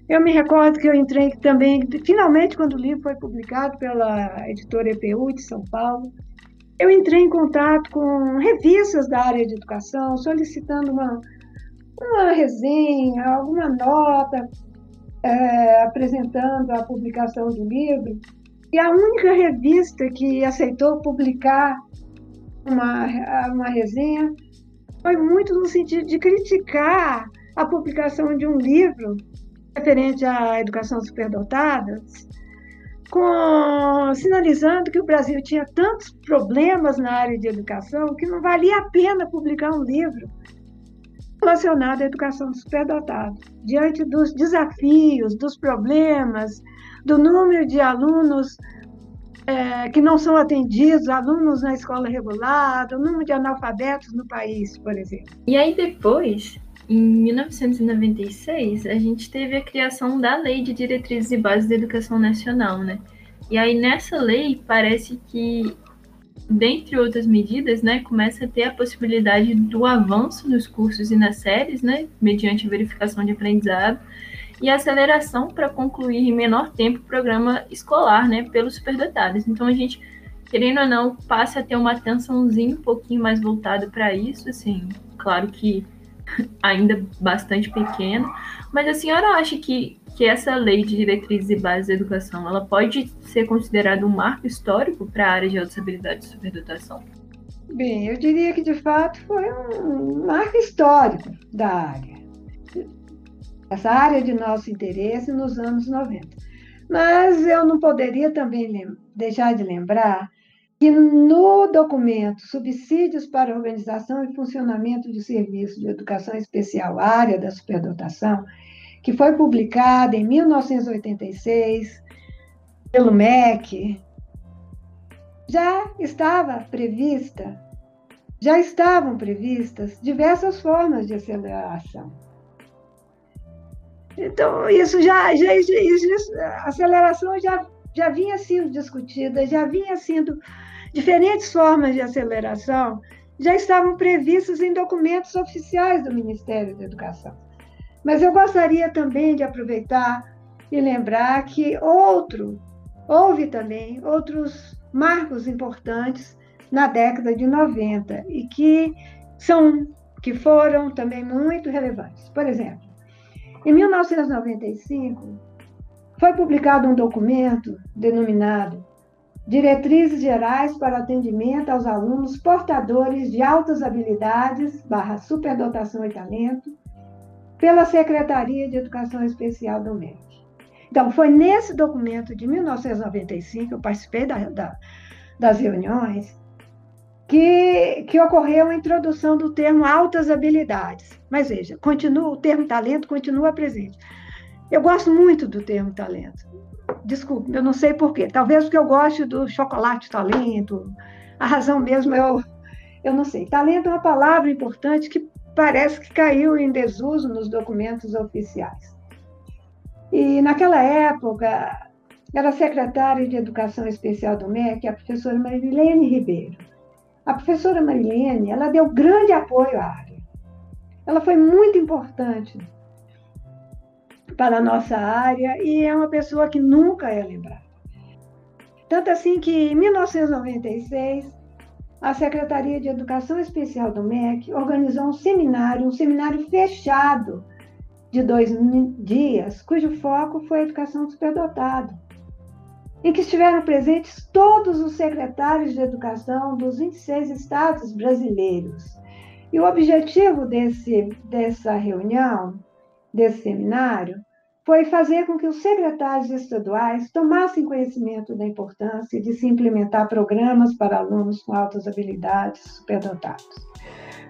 Eu 0.08 0.22
me 0.22 0.32
recordo 0.32 0.78
que 0.78 0.88
eu 0.88 0.94
entrei 0.94 1.30
também, 1.42 1.80
finalmente, 2.04 2.56
quando 2.56 2.74
o 2.74 2.78
livro 2.78 3.02
foi 3.02 3.16
publicado 3.16 3.76
pela 3.78 4.48
editora 4.48 4.90
EPU 4.90 5.32
de 5.34 5.42
São 5.42 5.62
Paulo, 5.70 6.10
eu 6.78 6.90
entrei 6.90 7.20
em 7.20 7.28
contato 7.28 7.90
com 7.90 8.38
revistas 8.38 9.08
da 9.08 9.26
área 9.26 9.44
de 9.44 9.54
educação, 9.54 10.16
solicitando 10.16 10.92
uma, 10.92 11.20
uma 12.00 12.32
resenha, 12.32 13.24
alguma 13.24 13.68
nota, 13.68 14.48
é, 15.22 15.82
apresentando 15.82 16.70
a 16.70 16.82
publicação 16.82 17.48
do 17.48 17.64
livro. 17.64 18.18
E 18.72 18.78
a 18.78 18.90
única 18.90 19.32
revista 19.32 20.08
que 20.10 20.44
aceitou 20.44 21.00
publicar 21.00 21.78
uma, 22.66 23.06
uma 23.52 23.68
resenha 23.70 24.32
foi 25.02 25.16
muito 25.16 25.54
no 25.54 25.66
sentido 25.66 26.06
de 26.06 26.18
criticar 26.18 27.30
a 27.56 27.64
publicação 27.64 28.36
de 28.36 28.46
um 28.46 28.56
livro 28.56 29.16
referente 29.76 30.24
à 30.24 30.60
educação 30.60 31.00
superdotada, 31.00 32.02
com, 33.10 34.14
sinalizando 34.14 34.90
que 34.90 35.00
o 35.00 35.04
Brasil 35.04 35.42
tinha 35.42 35.64
tantos 35.74 36.10
problemas 36.26 36.98
na 36.98 37.12
área 37.12 37.38
de 37.38 37.48
educação 37.48 38.14
que 38.16 38.26
não 38.26 38.42
valia 38.42 38.76
a 38.76 38.90
pena 38.90 39.26
publicar 39.30 39.70
um 39.70 39.82
livro 39.82 40.28
relacionado 41.40 42.02
à 42.02 42.06
educação 42.06 42.52
superdotada. 42.52 43.34
Diante 43.64 44.04
dos 44.04 44.34
desafios, 44.34 45.36
dos 45.36 45.56
problemas, 45.56 46.62
do 47.04 47.18
número 47.18 47.66
de 47.66 47.80
alunos 47.80 48.56
é, 49.46 49.88
que 49.88 50.02
não 50.02 50.18
são 50.18 50.36
atendidos, 50.36 51.08
alunos 51.08 51.62
na 51.62 51.72
escola 51.72 52.08
regular, 52.08 52.86
do 52.86 52.98
número 52.98 53.24
de 53.24 53.32
analfabetos 53.32 54.12
no 54.12 54.26
país, 54.26 54.76
por 54.76 54.92
exemplo. 54.98 55.34
E 55.46 55.56
aí 55.56 55.74
depois 55.74 56.60
em 56.88 57.00
1996, 57.00 58.86
a 58.86 58.94
gente 58.94 59.30
teve 59.30 59.56
a 59.56 59.60
criação 59.62 60.18
da 60.18 60.36
Lei 60.36 60.62
de 60.62 60.72
Diretrizes 60.72 61.32
e 61.32 61.36
Bases 61.36 61.68
da 61.68 61.74
Educação 61.74 62.18
Nacional, 62.18 62.78
né? 62.78 62.98
E 63.50 63.58
aí 63.58 63.78
nessa 63.78 64.16
lei 64.16 64.62
parece 64.66 65.20
que, 65.28 65.76
dentre 66.48 66.98
outras 66.98 67.26
medidas, 67.26 67.82
né, 67.82 68.00
começa 68.00 68.44
a 68.44 68.48
ter 68.48 68.64
a 68.64 68.72
possibilidade 68.72 69.54
do 69.54 69.84
avanço 69.84 70.48
nos 70.48 70.66
cursos 70.66 71.10
e 71.10 71.16
nas 71.16 71.36
séries, 71.36 71.82
né, 71.82 72.06
mediante 72.20 72.68
verificação 72.68 73.24
de 73.24 73.32
aprendizado, 73.32 73.98
e 74.60 74.68
aceleração 74.68 75.48
para 75.48 75.68
concluir 75.68 76.28
em 76.28 76.32
menor 76.32 76.70
tempo 76.70 76.98
o 76.98 77.02
programa 77.02 77.64
escolar, 77.70 78.28
né, 78.28 78.42
pelos 78.50 78.76
superdotados. 78.76 79.46
Então 79.46 79.66
a 79.66 79.72
gente, 79.72 80.00
querendo 80.50 80.80
ou 80.80 80.86
não, 80.86 81.16
passa 81.16 81.60
a 81.60 81.62
ter 81.62 81.76
uma 81.76 81.92
atençãozinha 81.92 82.74
um 82.74 82.82
pouquinho 82.82 83.22
mais 83.22 83.40
voltada 83.40 83.88
para 83.88 84.14
isso, 84.14 84.48
assim, 84.48 84.88
claro 85.16 85.48
que 85.48 85.86
ainda 86.62 87.06
bastante 87.20 87.70
pequena, 87.70 88.28
mas 88.72 88.86
a 88.88 88.94
senhora 88.94 89.28
acha 89.38 89.56
que, 89.58 90.00
que 90.18 90.24
essa 90.24 90.56
lei 90.56 90.82
de 90.82 90.96
diretrizes 90.96 91.48
e 91.48 91.54
bases 91.54 91.86
da 91.86 91.94
educação, 91.94 92.48
ela 92.48 92.66
pode 92.66 93.06
ser 93.20 93.46
considerada 93.46 94.04
um 94.04 94.08
marco 94.08 94.48
histórico 94.48 95.06
para 95.06 95.24
a 95.24 95.30
área 95.30 95.48
de 95.48 95.56
altas 95.56 95.78
habilidades 95.78 96.26
e 96.26 96.30
superdotação? 96.32 97.04
Bem, 97.72 98.08
eu 98.08 98.18
diria 98.18 98.52
que 98.52 98.60
de 98.60 98.74
fato 98.74 99.20
foi 99.26 99.44
um 99.80 100.26
marco 100.26 100.56
histórico 100.56 101.30
da 101.52 101.68
área. 101.68 102.18
Essa 103.70 103.92
área 103.92 104.20
de 104.20 104.32
nosso 104.32 104.68
interesse 104.68 105.30
nos 105.30 105.56
anos 105.56 105.86
90. 105.86 106.26
Mas 106.90 107.46
eu 107.46 107.64
não 107.64 107.78
poderia 107.78 108.32
também 108.32 108.88
deixar 109.14 109.54
de 109.54 109.62
lembrar 109.62 110.28
que 110.80 110.90
no 110.90 111.68
documento 111.68 112.40
Subsídios 112.40 113.24
para 113.24 113.54
Organização 113.54 114.24
e 114.24 114.34
Funcionamento 114.34 115.12
de 115.12 115.22
Serviços 115.22 115.78
de 115.78 115.86
Educação 115.86 116.36
Especial, 116.36 116.98
área 116.98 117.38
da 117.38 117.52
superdotação, 117.52 118.44
que 119.02 119.12
foi 119.12 119.32
publicado 119.32 120.16
em 120.16 120.26
1986 120.26 122.02
pelo 122.90 123.12
MEC, 123.12 124.00
já 125.48 125.90
estava 125.98 126.60
prevista, 126.70 127.58
já 128.40 128.58
estavam 128.58 129.16
previstas 129.16 129.98
diversas 130.00 130.60
formas 130.60 131.06
de 131.06 131.14
aceleração. 131.14 132.12
Então, 134.16 134.68
isso 134.68 135.00
já, 135.00 135.34
já, 135.36 135.52
a 136.40 136.68
aceleração 136.68 137.38
já, 137.38 137.66
já 137.94 138.08
vinha 138.08 138.36
sendo 138.36 138.70
discutida, 138.70 139.46
já 139.46 139.64
vinha 139.64 139.96
sendo 139.96 140.38
Diferentes 140.92 141.52
formas 141.52 141.94
de 141.94 142.00
aceleração 142.00 143.00
já 143.38 143.54
estavam 143.54 143.96
previstas 143.96 144.60
em 144.60 144.72
documentos 144.72 145.34
oficiais 145.34 146.02
do 146.02 146.12
Ministério 146.12 146.74
da 146.76 146.84
Educação. 146.84 147.36
Mas 148.04 148.22
eu 148.22 148.32
gostaria 148.32 148.88
também 148.90 149.36
de 149.36 149.42
aproveitar 149.42 150.22
e 150.70 150.80
lembrar 150.80 151.44
que 151.44 151.78
outro, 151.78 152.60
houve 153.08 153.46
também 153.46 154.04
outros 154.04 154.78
marcos 154.92 155.46
importantes 155.46 156.36
na 156.70 156.86
década 156.86 157.34
de 157.34 157.46
90 157.46 158.24
e 158.28 158.46
que 158.46 158.94
são 159.38 159.86
que 160.22 160.34
foram 160.34 160.90
também 160.90 161.24
muito 161.24 161.70
relevantes. 161.70 162.28
Por 162.30 162.46
exemplo, 162.46 162.88
em 163.64 163.72
1995 163.72 165.38
foi 166.18 166.32
publicado 166.32 166.88
um 166.88 166.94
documento 166.94 167.76
denominado 167.94 168.84
diretrizes 169.48 170.20
gerais 170.20 170.76
para 170.76 170.98
atendimento 170.98 171.70
aos 171.70 171.86
alunos 171.86 172.36
portadores 172.36 173.32
de 173.32 173.40
altas 173.40 173.82
habilidades, 173.82 174.82
barra 174.82 175.16
superdotação 175.16 176.04
e 176.04 176.10
talento, 176.10 176.70
pela 177.58 177.84
Secretaria 177.84 178.68
de 178.68 178.76
Educação 178.76 179.24
Especial 179.24 179.82
do 179.82 179.94
MEC. 179.94 180.16
Então, 180.90 181.10
foi 181.10 181.28
nesse 181.28 181.74
documento 181.74 182.34
de 182.34 182.46
1995, 182.46 183.74
eu 183.74 183.80
participei 183.80 184.24
da, 184.24 184.38
da, 184.48 184.76
das 185.38 185.60
reuniões, 185.60 186.38
que, 187.28 188.04
que 188.04 188.18
ocorreu 188.18 188.68
a 188.68 188.74
introdução 188.74 189.36
do 189.36 189.52
termo 189.52 189.84
altas 189.84 190.30
habilidades. 190.30 191.20
Mas 191.30 191.50
veja, 191.50 191.76
continua, 191.76 192.28
o 192.30 192.36
termo 192.36 192.66
talento 192.66 193.06
continua 193.06 193.52
presente. 193.52 193.98
Eu 194.70 194.80
gosto 194.80 195.12
muito 195.12 195.46
do 195.46 195.62
termo 195.62 195.92
talento. 195.92 196.46
Desculpe, 197.04 197.52
eu 197.52 197.62
não 197.62 197.74
sei 197.74 197.92
porquê. 197.92 198.28
Talvez 198.28 198.64
porque 198.64 198.78
eu 198.78 198.86
goste 198.86 199.26
do 199.26 199.46
chocolate 199.46 200.08
talento. 200.08 200.90
A 201.38 201.46
razão 201.46 201.78
mesmo 201.78 202.14
eu, 202.14 202.42
eu 203.04 203.12
não 203.12 203.24
sei. 203.24 203.44
Talento 203.44 203.88
é 203.88 203.92
uma 203.92 204.00
palavra 204.00 204.50
importante 204.50 205.10
que 205.10 205.28
parece 205.58 206.00
que 206.00 206.12
caiu 206.12 206.56
em 206.56 206.70
desuso 206.70 207.28
nos 207.28 207.48
documentos 207.48 208.14
oficiais. 208.14 208.96
E 210.12 210.40
naquela 210.40 210.80
época, 210.80 211.90
era 212.32 212.52
secretária 212.52 213.26
de 213.26 213.34
Educação 213.34 213.84
Especial 213.88 214.36
do 214.36 214.48
MEC, 214.48 214.86
a 214.86 214.92
professora 214.92 215.36
Marilene 215.36 216.08
Ribeiro. 216.08 216.56
A 217.26 217.34
professora 217.34 217.82
Marilene, 217.82 218.52
ela 218.52 218.68
deu 218.68 218.88
grande 218.88 219.32
apoio 219.32 219.80
à 219.80 219.86
área. 219.86 220.18
Ela 221.04 221.20
foi 221.20 221.36
muito 221.36 221.76
importante 221.76 222.56
para 224.36 224.58
a 224.58 224.62
nossa 224.62 224.96
área 224.96 225.60
e 225.60 225.84
é 225.84 225.92
uma 225.92 226.08
pessoa 226.08 226.48
que 226.48 226.60
nunca 226.60 227.10
é 227.10 227.24
lembrada. 227.24 227.66
Tanto 228.88 229.10
assim 229.10 229.40
que, 229.40 229.72
em 229.72 229.74
1996, 229.74 231.36
a 232.00 232.14
Secretaria 232.14 232.80
de 232.80 232.88
Educação 232.88 233.38
Especial 233.38 233.90
do 233.90 234.02
MEC 234.02 234.52
organizou 234.54 235.06
um 235.06 235.12
seminário, 235.12 235.86
um 235.86 235.92
seminário 235.92 236.48
fechado 236.48 237.44
de 238.10 238.22
dois 238.22 238.50
dias, 238.98 239.62
cujo 239.62 239.96
foco 239.96 240.40
foi 240.46 240.60
a 240.60 240.62
educação 240.62 241.10
superdotada, 241.10 241.98
em 243.02 243.12
que 243.12 243.20
estiveram 243.20 243.62
presentes 243.62 244.26
todos 244.32 244.80
os 244.80 244.92
secretários 244.92 245.74
de 245.74 245.80
educação 245.80 246.56
dos 246.56 246.78
26 246.78 247.30
estados 247.30 247.92
brasileiros. 247.92 248.96
E 249.52 249.58
o 249.58 249.66
objetivo 249.66 250.46
desse, 250.46 251.10
dessa 251.24 251.72
reunião, 251.72 252.58
desse 253.12 253.42
seminário, 253.42 254.16
foi 254.68 254.84
fazer 254.84 255.24
com 255.24 255.38
que 255.38 255.46
os 255.46 255.62
secretários 255.62 256.28
estaduais 256.28 257.10
tomassem 257.10 257.64
conhecimento 257.64 258.34
da 258.34 258.44
importância 258.44 259.18
de 259.18 259.32
se 259.32 259.46
implementar 259.46 260.06
programas 260.10 260.76
para 260.76 260.98
alunos 260.98 261.42
com 261.42 261.54
altas 261.54 261.88
habilidades 261.88 262.60
superdotados. 262.60 263.66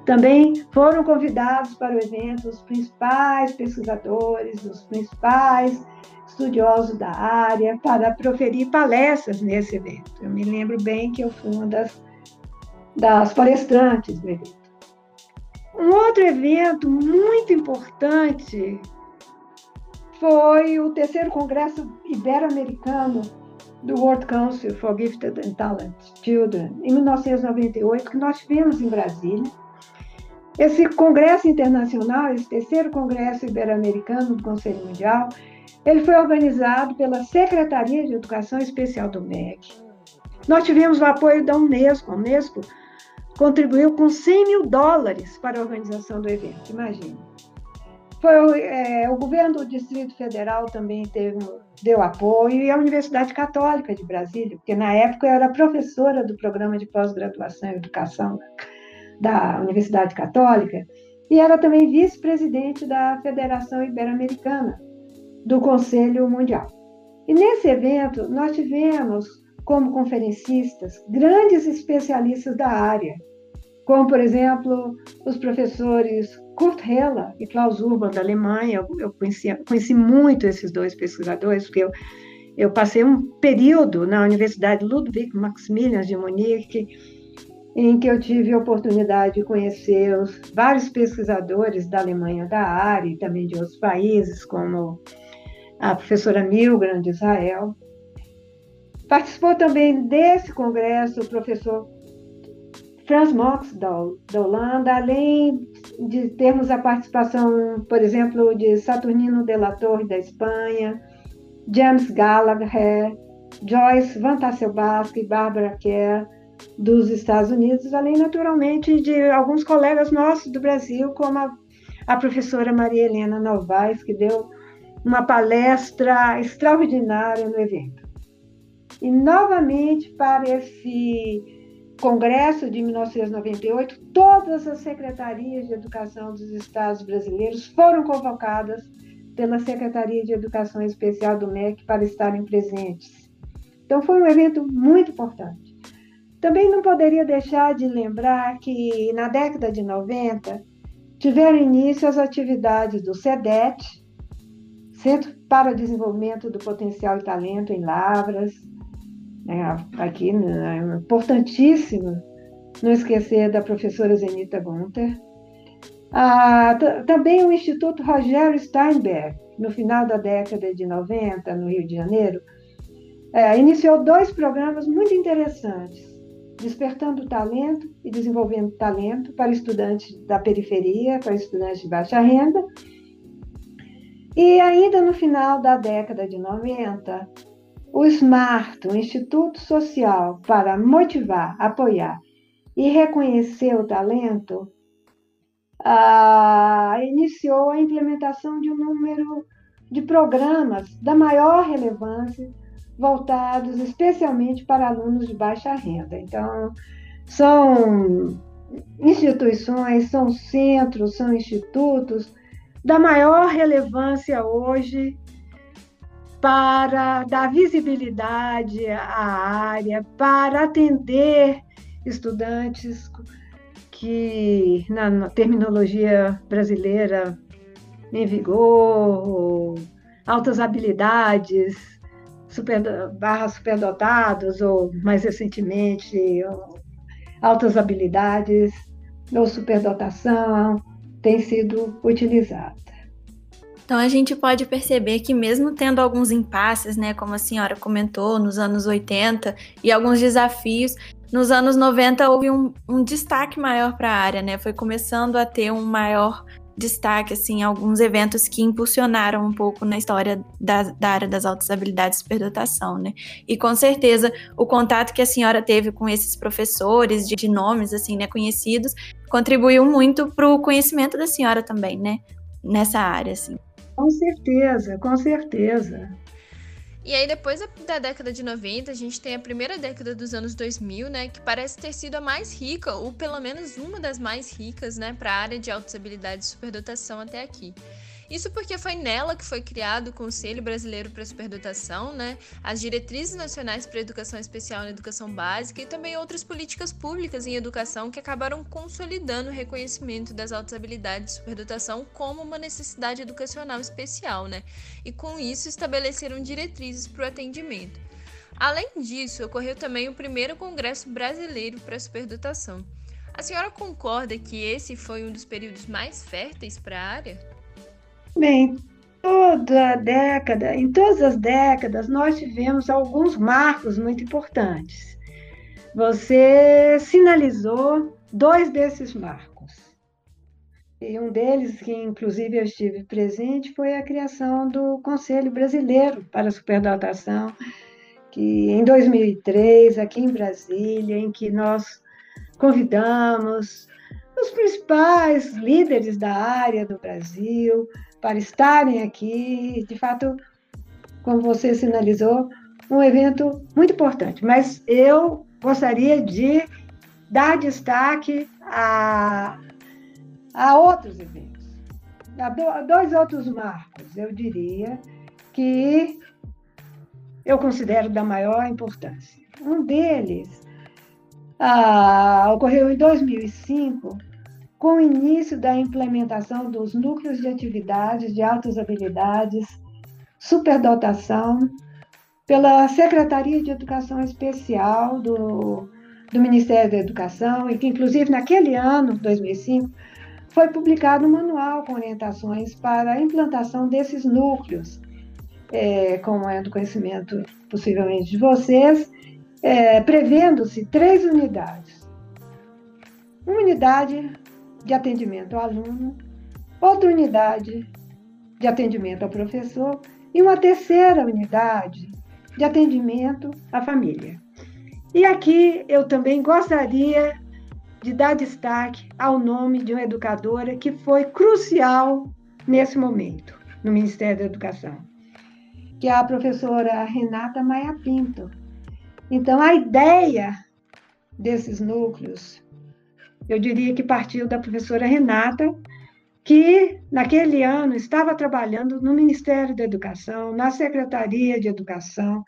Também 0.06 0.64
foram 0.70 1.02
convidados 1.02 1.74
para 1.74 1.96
o 1.96 1.98
evento 1.98 2.50
os 2.50 2.62
principais 2.62 3.52
pesquisadores, 3.54 4.64
os 4.64 4.84
principais 4.84 5.84
estudiosos 6.28 6.96
da 6.96 7.10
área, 7.10 7.76
para 7.82 8.12
proferir 8.12 8.70
palestras 8.70 9.42
nesse 9.42 9.74
evento. 9.74 10.12
Eu 10.22 10.30
me 10.30 10.44
lembro 10.44 10.80
bem 10.80 11.10
que 11.10 11.22
eu 11.22 11.32
fui 11.32 11.52
uma 11.52 11.66
das, 11.66 12.00
das 12.94 13.34
palestrantes 13.34 14.20
do 14.20 14.28
evento. 14.28 14.56
Um 15.76 15.90
outro 15.90 16.22
evento 16.22 16.88
muito 16.88 17.52
importante 17.52 18.80
foi 20.20 20.78
o 20.78 20.90
terceiro 20.90 21.30
Congresso 21.30 21.88
Ibero-Americano 22.04 23.22
do 23.82 23.94
World 23.94 24.26
Council 24.26 24.74
for 24.76 24.96
Gifted 24.98 25.40
and 25.46 25.54
Talented 25.54 25.94
Children, 26.22 26.80
em 26.82 26.92
1998, 26.92 28.10
que 28.10 28.16
nós 28.16 28.40
tivemos 28.40 28.80
em 28.80 28.88
Brasília. 28.88 29.50
Esse 30.58 30.88
congresso 30.88 31.46
internacional, 31.48 32.34
esse 32.34 32.48
terceiro 32.48 32.90
Congresso 32.90 33.46
Ibero-Americano 33.46 34.34
do 34.34 34.42
Conselho 34.42 34.84
Mundial, 34.84 35.28
ele 35.84 36.04
foi 36.04 36.16
organizado 36.16 36.94
pela 36.96 37.22
Secretaria 37.22 38.04
de 38.06 38.14
Educação 38.14 38.58
Especial 38.58 39.08
do 39.08 39.22
MEC. 39.22 39.60
Nós 40.48 40.64
tivemos 40.64 41.00
o 41.00 41.04
apoio 41.04 41.44
da 41.44 41.56
Unesco. 41.56 42.10
A 42.10 42.16
Unesco 42.16 42.60
contribuiu 43.38 43.94
com 43.94 44.08
100 44.08 44.44
mil 44.46 44.66
dólares 44.66 45.38
para 45.38 45.60
a 45.60 45.62
organização 45.62 46.20
do 46.20 46.28
evento, 46.28 46.70
imagine. 46.70 47.27
Foi, 48.20 48.60
é, 48.60 49.08
o 49.08 49.16
governo 49.16 49.58
do 49.58 49.66
Distrito 49.66 50.14
Federal 50.16 50.66
também 50.66 51.04
teve, 51.04 51.38
deu 51.82 52.02
apoio 52.02 52.62
e 52.62 52.70
a 52.70 52.76
Universidade 52.76 53.32
Católica 53.32 53.94
de 53.94 54.04
Brasília, 54.04 54.56
porque 54.56 54.74
na 54.74 54.92
época 54.92 55.26
eu 55.28 55.34
era 55.34 55.52
professora 55.52 56.24
do 56.24 56.36
programa 56.36 56.76
de 56.76 56.86
pós-graduação 56.86 57.70
em 57.70 57.76
educação 57.76 58.38
da 59.20 59.60
Universidade 59.60 60.14
Católica 60.14 60.84
e 61.30 61.38
era 61.38 61.58
também 61.58 61.90
vice-presidente 61.90 62.86
da 62.86 63.20
Federação 63.22 63.84
Ibero-Americana 63.84 64.76
do 65.46 65.60
Conselho 65.60 66.28
Mundial. 66.28 66.66
E 67.28 67.34
nesse 67.34 67.68
evento 67.68 68.28
nós 68.28 68.52
tivemos 68.52 69.28
como 69.64 69.92
conferencistas 69.92 70.94
grandes 71.10 71.66
especialistas 71.66 72.56
da 72.56 72.68
área, 72.68 73.14
como, 73.84 74.06
por 74.06 74.18
exemplo, 74.18 74.94
os 75.26 75.36
professores 75.36 76.36
Kurt 76.58 76.80
Heller 76.84 77.34
e 77.38 77.46
Klaus 77.46 77.80
Urban, 77.80 78.10
da 78.10 78.20
Alemanha. 78.20 78.84
Eu 78.98 79.12
conheci, 79.12 79.54
conheci 79.64 79.94
muito 79.94 80.44
esses 80.44 80.72
dois 80.72 80.92
pesquisadores, 80.92 81.66
porque 81.66 81.84
eu, 81.84 81.90
eu 82.56 82.72
passei 82.72 83.04
um 83.04 83.22
período 83.38 84.04
na 84.04 84.24
Universidade 84.24 84.84
Ludwig 84.84 85.30
Maximilian 85.36 86.00
de 86.00 86.16
Munique, 86.16 86.88
em 87.76 88.00
que 88.00 88.08
eu 88.08 88.18
tive 88.18 88.52
a 88.52 88.58
oportunidade 88.58 89.36
de 89.36 89.44
conhecer 89.44 90.18
os 90.18 90.50
vários 90.52 90.88
pesquisadores 90.88 91.88
da 91.88 92.00
Alemanha 92.00 92.46
da 92.46 92.60
área 92.60 93.08
e 93.08 93.16
também 93.16 93.46
de 93.46 93.54
outros 93.54 93.78
países, 93.78 94.44
como 94.44 95.00
a 95.78 95.94
professora 95.94 96.42
Milgram 96.42 97.00
de 97.00 97.10
Israel. 97.10 97.76
Participou 99.08 99.54
também 99.54 100.08
desse 100.08 100.52
congresso 100.52 101.20
o 101.20 101.28
professor 101.28 101.88
Franz 103.06 103.32
Mox, 103.32 103.72
da, 103.74 103.88
da 104.32 104.40
Holanda, 104.40 104.96
além 104.96 105.66
de 105.98 106.28
termos 106.30 106.70
a 106.70 106.78
participação, 106.78 107.84
por 107.88 108.00
exemplo, 108.00 108.56
de 108.56 108.76
Saturnino 108.76 109.44
de 109.44 109.56
la 109.56 109.72
Torre, 109.72 110.06
da 110.06 110.18
Espanha, 110.18 111.00
James 111.74 112.10
Gallagher, 112.10 113.16
Joyce 113.66 114.18
Van 114.20 114.36
Tasselbask 114.36 115.16
e 115.16 115.26
Barbara 115.26 115.76
Kerr, 115.80 116.26
dos 116.78 117.10
Estados 117.10 117.50
Unidos, 117.50 117.92
além, 117.92 118.16
naturalmente, 118.16 119.00
de 119.00 119.30
alguns 119.30 119.64
colegas 119.64 120.10
nossos 120.10 120.52
do 120.52 120.60
Brasil, 120.60 121.10
como 121.10 121.38
a, 121.38 121.50
a 122.06 122.16
professora 122.16 122.72
Maria 122.72 123.06
Helena 123.06 123.40
Novaes, 123.40 124.02
que 124.02 124.14
deu 124.14 124.50
uma 125.04 125.22
palestra 125.22 126.40
extraordinária 126.40 127.48
no 127.48 127.58
evento. 127.58 128.02
E, 129.00 129.10
novamente, 129.10 130.10
para 130.10 130.48
esse 130.48 131.57
Congresso 132.00 132.70
de 132.70 132.80
1998, 132.80 134.00
todas 134.12 134.68
as 134.68 134.78
secretarias 134.80 135.66
de 135.66 135.74
educação 135.74 136.30
dos 136.30 136.50
estados 136.50 137.02
brasileiros 137.02 137.66
foram 137.66 138.04
convocadas 138.04 138.88
pela 139.34 139.58
Secretaria 139.58 140.24
de 140.24 140.32
Educação 140.32 140.80
Especial 140.80 141.36
do 141.36 141.48
MEC 141.48 141.84
para 141.84 142.04
estarem 142.04 142.44
presentes. 142.44 143.28
Então, 143.84 144.00
foi 144.00 144.22
um 144.22 144.26
evento 144.26 144.64
muito 144.70 145.10
importante. 145.10 145.76
Também 146.40 146.70
não 146.70 146.82
poderia 146.82 147.24
deixar 147.24 147.74
de 147.74 147.86
lembrar 147.88 148.58
que, 148.58 149.12
na 149.12 149.28
década 149.28 149.72
de 149.72 149.82
90, 149.82 150.62
tiveram 151.18 151.58
início 151.58 152.06
as 152.06 152.16
atividades 152.16 153.02
do 153.02 153.14
CEDET, 153.14 154.04
Centro 154.92 155.34
para 155.48 155.72
o 155.72 155.74
Desenvolvimento 155.74 156.50
do 156.50 156.58
Potencial 156.58 157.18
e 157.18 157.24
Talento 157.24 157.72
em 157.72 157.84
Lavras, 157.84 158.52
né, 159.48 159.76
aqui, 159.98 160.32
né, 160.32 160.78
é 160.78 160.96
importantíssimo 160.96 162.22
não 162.82 162.92
esquecer 162.92 163.50
da 163.50 163.62
professora 163.62 164.14
Zenita 164.14 164.60
Gunter. 164.60 165.18
Ah, 166.12 166.78
também 167.06 167.44
o 167.44 167.52
Instituto 167.52 168.02
Rogério 168.02 168.58
Steinberg, 168.58 169.36
no 169.58 169.70
final 169.70 170.06
da 170.06 170.16
década 170.16 170.74
de 170.74 170.86
90, 170.86 171.54
no 171.56 171.68
Rio 171.68 171.86
de 171.86 171.96
Janeiro, 171.96 172.40
é, 173.32 173.58
iniciou 173.58 174.04
dois 174.04 174.32
programas 174.32 174.86
muito 174.86 175.12
interessantes, 175.12 176.16
Despertando 176.56 177.26
Talento 177.26 177.88
e 178.04 178.10
Desenvolvendo 178.10 178.70
Talento 178.72 179.32
para 179.34 179.50
estudantes 179.50 180.16
da 180.26 180.38
periferia, 180.38 181.18
para 181.18 181.34
estudantes 181.34 181.82
de 181.82 181.88
baixa 181.88 182.20
renda. 182.20 182.64
E 184.34 184.60
ainda 184.60 185.00
no 185.02 185.12
final 185.12 185.60
da 185.60 185.76
década 185.76 186.26
de 186.26 186.38
90, 186.38 187.28
o 187.92 188.04
SMART, 188.04 188.84
o 188.86 188.96
Instituto 188.96 189.60
Social 189.60 190.40
para 190.46 190.78
Motivar, 190.78 191.56
Apoiar 191.58 192.20
e 192.76 192.88
Reconhecer 192.88 193.74
o 193.74 193.86
Talento, 193.86 194.70
ah, 195.84 196.98
iniciou 197.02 197.70
a 197.70 197.80
implementação 197.80 198.60
de 198.60 198.70
um 198.70 198.76
número 198.76 199.44
de 199.90 200.02
programas 200.02 200.94
da 200.96 201.14
maior 201.14 201.64
relevância, 201.64 202.52
voltados 202.98 203.78
especialmente 203.78 204.64
para 204.64 204.88
alunos 204.88 205.26
de 205.26 205.34
baixa 205.34 205.74
renda. 205.74 206.18
Então, 206.18 206.72
são 207.26 208.38
instituições, 209.00 210.10
são 210.10 210.30
centros, 210.30 211.16
são 211.16 211.32
institutos 211.32 212.34
da 212.84 212.98
maior 212.98 213.48
relevância 213.48 214.44
hoje 214.44 215.16
para 216.40 217.24
dar 217.24 217.52
visibilidade 217.52 218.86
à 218.86 219.18
área, 219.18 220.04
para 220.16 220.64
atender 220.64 221.60
estudantes 222.06 223.10
que, 223.90 224.86
na, 224.88 225.28
terminologia 225.30 226.40
brasileira, 226.48 227.36
em 228.12 228.26
vigor, 228.26 229.74
altas 230.26 230.60
habilidades, 230.60 232.00
super, 232.48 232.80
barra 233.18 233.48
superdotados, 233.48 234.60
ou 234.60 234.92
mais 235.02 235.24
recentemente, 235.24 236.42
altas 237.42 237.76
habilidades 237.76 238.72
ou 239.32 239.46
superdotação, 239.46 240.80
tem 241.20 241.40
sido 241.40 241.98
utilizado. 242.04 242.78
Então 243.88 243.96
a 243.96 244.06
gente 244.06 244.36
pode 244.36 244.66
perceber 244.66 245.20
que 245.20 245.32
mesmo 245.32 245.72
tendo 245.72 245.98
alguns 245.98 246.30
impasses, 246.30 246.94
né, 246.94 247.14
como 247.14 247.32
a 247.32 247.38
senhora 247.38 247.74
comentou, 247.74 248.38
nos 248.38 248.58
anos 248.58 248.86
80 248.86 249.56
e 249.82 249.90
alguns 249.90 250.20
desafios, 250.20 250.94
nos 251.32 251.50
anos 251.50 251.74
90 251.74 252.28
houve 252.28 252.50
um, 252.50 252.74
um 252.86 253.02
destaque 253.02 253.58
maior 253.58 253.96
para 253.96 254.10
a 254.10 254.14
área, 254.14 254.42
né? 254.42 254.58
Foi 254.58 254.74
começando 254.74 255.36
a 255.36 255.46
ter 255.46 255.72
um 255.72 255.80
maior 255.80 256.44
destaque, 256.76 257.32
assim, 257.32 257.62
alguns 257.62 257.98
eventos 257.98 258.46
que 258.46 258.60
impulsionaram 258.60 259.46
um 259.46 259.54
pouco 259.54 259.86
na 259.86 259.96
história 259.96 260.44
da, 260.60 260.82
da 260.82 261.08
área 261.08 261.26
das 261.26 261.46
altas 261.46 261.70
habilidades 261.70 262.18
de 262.18 262.24
superdotação, 262.24 262.98
né? 262.98 263.14
E 263.48 263.56
com 263.56 263.74
certeza 263.74 264.30
o 264.54 264.66
contato 264.66 265.14
que 265.14 265.22
a 265.22 265.26
senhora 265.26 265.62
teve 265.62 265.90
com 265.90 266.06
esses 266.06 266.36
professores 266.36 267.26
de, 267.26 267.34
de 267.34 267.48
nomes, 267.48 267.94
assim, 267.94 268.18
né, 268.18 268.26
conhecidos, 268.26 268.92
contribuiu 269.30 269.82
muito 269.86 270.28
para 270.36 270.46
o 270.46 270.60
conhecimento 270.60 271.16
da 271.16 271.26
senhora 271.26 271.62
também, 271.62 271.98
né? 271.98 272.18
Nessa 272.62 273.00
área, 273.00 273.32
assim. 273.32 273.56
Com 273.98 274.08
certeza, 274.12 274.96
com 274.96 275.16
certeza. 275.16 276.08
E 277.04 277.12
aí, 277.12 277.26
depois 277.26 277.58
da 277.84 277.98
década 277.98 278.32
de 278.32 278.44
90, 278.44 278.92
a 278.92 278.94
gente 278.94 279.20
tem 279.20 279.34
a 279.34 279.40
primeira 279.40 279.76
década 279.76 280.14
dos 280.14 280.34
anos 280.34 280.54
2000, 280.54 281.10
né? 281.10 281.26
Que 281.26 281.40
parece 281.40 281.76
ter 281.76 281.92
sido 281.92 282.14
a 282.14 282.20
mais 282.20 282.54
rica, 282.54 282.94
ou 282.94 283.12
pelo 283.12 283.40
menos 283.40 283.76
uma 283.76 283.98
das 283.98 284.16
mais 284.16 284.52
ricas, 284.52 284.96
né? 284.96 285.16
Para 285.18 285.32
a 285.32 285.36
área 285.38 285.58
de 285.58 285.68
altas 285.68 285.96
habilidades 285.96 286.46
e 286.46 286.50
superdotação 286.50 287.18
até 287.18 287.42
aqui. 287.42 287.74
Isso 288.30 288.50
porque 288.50 288.76
foi 288.76 288.94
nela 288.94 289.34
que 289.34 289.44
foi 289.44 289.62
criado 289.62 290.08
o 290.08 290.12
Conselho 290.12 290.62
Brasileiro 290.62 291.10
para 291.10 291.22
a 291.22 291.26
Superdotação, 291.26 292.12
né? 292.12 292.36
as 292.62 292.78
diretrizes 292.78 293.34
nacionais 293.34 293.86
para 293.86 293.98
a 293.98 294.02
educação 294.02 294.38
especial 294.38 294.82
na 294.82 294.90
educação 294.90 295.32
básica 295.32 295.80
e 295.80 295.86
também 295.86 296.14
outras 296.14 296.44
políticas 296.44 296.92
públicas 296.92 297.46
em 297.46 297.54
educação 297.54 298.10
que 298.10 298.20
acabaram 298.20 298.62
consolidando 298.62 299.48
o 299.48 299.52
reconhecimento 299.52 300.34
das 300.34 300.52
altas 300.52 300.74
habilidades 300.74 301.32
de 301.34 301.40
superdotação 301.40 302.04
como 302.12 302.42
uma 302.42 302.58
necessidade 302.58 303.22
educacional 303.22 303.80
especial, 303.80 304.46
né? 304.46 304.62
E 305.04 305.10
com 305.10 305.38
isso 305.38 305.68
estabeleceram 305.68 306.42
diretrizes 306.42 307.06
para 307.06 307.24
o 307.24 307.28
atendimento. 307.28 307.98
Além 308.56 308.90
disso, 309.00 309.44
ocorreu 309.44 309.74
também 309.74 310.08
o 310.08 310.14
primeiro 310.14 310.54
Congresso 310.54 311.08
Brasileiro 311.08 311.80
para 311.80 311.96
a 311.96 312.00
Superdotação. 312.00 312.84
A 313.32 313.42
senhora 313.42 313.70
concorda 313.70 314.36
que 314.36 314.64
esse 314.64 314.96
foi 314.96 315.24
um 315.24 315.30
dos 315.30 315.44
períodos 315.44 315.86
mais 315.86 316.24
férteis 316.24 316.76
para 316.76 317.00
a 317.00 317.06
área? 317.06 317.57
Bem, 318.38 318.76
toda 319.20 319.96
década, 319.96 320.72
em 320.72 320.92
todas 320.92 321.20
as 321.20 321.36
décadas, 321.36 322.08
nós 322.08 322.38
tivemos 322.38 322.88
alguns 322.88 323.36
marcos 323.36 323.98
muito 323.98 324.22
importantes. 324.22 325.18
Você 325.92 327.00
sinalizou 327.00 328.16
dois 328.32 328.70
desses 328.70 329.12
marcos. 329.12 329.72
E 331.00 331.18
um 331.18 331.32
deles, 331.32 331.80
que 331.80 331.92
inclusive 331.92 332.58
eu 332.58 332.62
estive 332.62 333.02
presente, 333.02 333.74
foi 333.74 333.96
a 333.96 334.04
criação 334.04 334.68
do 334.68 335.00
Conselho 335.00 335.50
Brasileiro 335.50 336.24
para 336.30 336.46
a 336.46 336.52
Superdotação, 336.52 337.52
que 338.30 338.70
em 338.70 338.84
2003, 338.84 339.98
aqui 339.98 340.20
em 340.20 340.32
Brasília, 340.32 341.16
em 341.16 341.32
que 341.32 341.50
nós 341.50 342.00
convidamos 342.56 343.88
os 344.40 344.50
principais 344.50 345.56
líderes 345.56 346.16
da 346.16 346.32
área 346.32 346.86
do 346.86 346.98
Brasil, 346.98 347.88
para 348.20 348.38
estarem 348.38 349.02
aqui. 349.02 349.84
De 349.88 349.98
fato, 349.98 350.36
como 351.22 351.40
você 351.40 351.74
sinalizou, 351.74 352.48
um 352.90 353.02
evento 353.02 353.62
muito 353.76 353.92
importante. 353.92 354.44
Mas 354.44 354.82
eu 354.86 355.46
gostaria 355.60 356.22
de 356.22 356.64
dar 357.30 357.58
destaque 357.58 358.48
a, 358.62 359.58
a 360.54 360.78
outros 360.78 361.18
eventos, 361.18 361.66
a 362.38 362.82
dois 362.82 363.12
outros 363.12 363.48
marcos, 363.48 364.16
eu 364.16 364.32
diria, 364.32 364.98
que 365.52 366.18
eu 367.44 367.58
considero 367.58 368.08
da 368.08 368.22
maior 368.22 368.66
importância. 368.66 369.42
Um 369.60 369.84
deles 369.84 370.48
ah, 371.58 372.52
ocorreu 372.54 372.90
em 372.90 372.96
2005, 372.96 374.16
com 374.78 374.94
o 374.94 375.00
início 375.00 375.58
da 375.58 375.74
implementação 375.74 376.70
dos 376.70 376.94
núcleos 376.94 377.38
de 377.38 377.48
atividades 377.48 378.34
de 378.34 378.42
altas 378.42 378.78
habilidades, 378.78 379.66
superdotação, 380.38 381.68
pela 382.46 382.88
Secretaria 382.88 383.62
de 383.62 383.70
Educação 383.70 384.20
Especial 384.20 385.20
do, 385.20 385.90
do 386.32 386.40
Ministério 386.40 386.90
da 386.90 386.98
Educação, 386.98 387.68
e 387.68 387.76
que, 387.76 387.88
inclusive, 387.88 388.30
naquele 388.30 388.74
ano, 388.74 389.18
2005, 389.18 389.90
foi 390.48 390.68
publicado 390.68 391.26
um 391.26 391.30
manual 391.30 391.84
com 391.84 391.92
orientações 391.92 392.74
para 392.74 393.12
a 393.12 393.20
implantação 393.20 393.88
desses 393.88 394.24
núcleos, 394.24 395.00
é, 395.70 396.18
como 396.18 396.48
é 396.48 396.62
do 396.62 396.70
conhecimento 396.70 397.42
possivelmente 397.68 398.30
de 398.30 398.38
vocês, 398.38 399.10
é, 399.62 400.00
prevendo-se 400.00 400.86
três 400.86 401.24
unidades. 401.24 402.08
Uma 403.46 403.60
unidade 403.60 404.37
de 404.88 404.94
atendimento 404.94 405.54
ao 405.54 405.64
aluno, 405.64 406.16
outra 406.80 407.10
unidade 407.10 407.86
de 408.58 408.66
atendimento 408.66 409.22
ao 409.22 409.28
professor 409.28 410.00
e 410.32 410.40
uma 410.40 410.56
terceira 410.56 411.26
unidade 411.26 412.10
de 412.56 412.64
atendimento 412.64 413.50
à 413.70 413.82
família. 413.82 414.40
E 415.14 415.26
aqui 415.26 415.84
eu 415.88 416.08
também 416.08 416.42
gostaria 416.42 417.38
de 418.02 418.14
dar 418.14 418.34
destaque 418.34 419.06
ao 419.18 419.38
nome 419.38 419.84
de 419.84 419.92
uma 419.92 420.02
educadora 420.02 420.74
que 420.74 420.92
foi 420.92 421.24
crucial 421.26 422.32
nesse 422.66 422.96
momento 422.96 423.58
no 423.84 423.92
Ministério 423.92 424.38
da 424.38 424.44
Educação, 424.46 424.96
que 426.00 426.08
é 426.08 426.14
a 426.14 426.24
professora 426.24 427.04
Renata 427.04 427.62
Maia 427.62 427.92
Pinto. 428.02 428.50
Então, 429.30 429.60
a 429.60 429.74
ideia 429.74 430.56
desses 431.38 431.78
núcleos 431.78 432.62
eu 433.48 433.58
diria 433.58 433.94
que 433.94 434.02
partiu 434.02 434.46
da 434.46 434.58
professora 434.58 435.06
Renata, 435.06 435.74
que 436.44 436.98
naquele 437.10 437.62
ano 437.62 437.94
estava 437.94 438.34
trabalhando 438.34 439.00
no 439.00 439.14
Ministério 439.14 439.74
da 439.74 439.84
Educação, 439.84 440.52
na 440.52 440.70
Secretaria 440.70 441.60
de 441.60 441.68
Educação, 441.68 442.44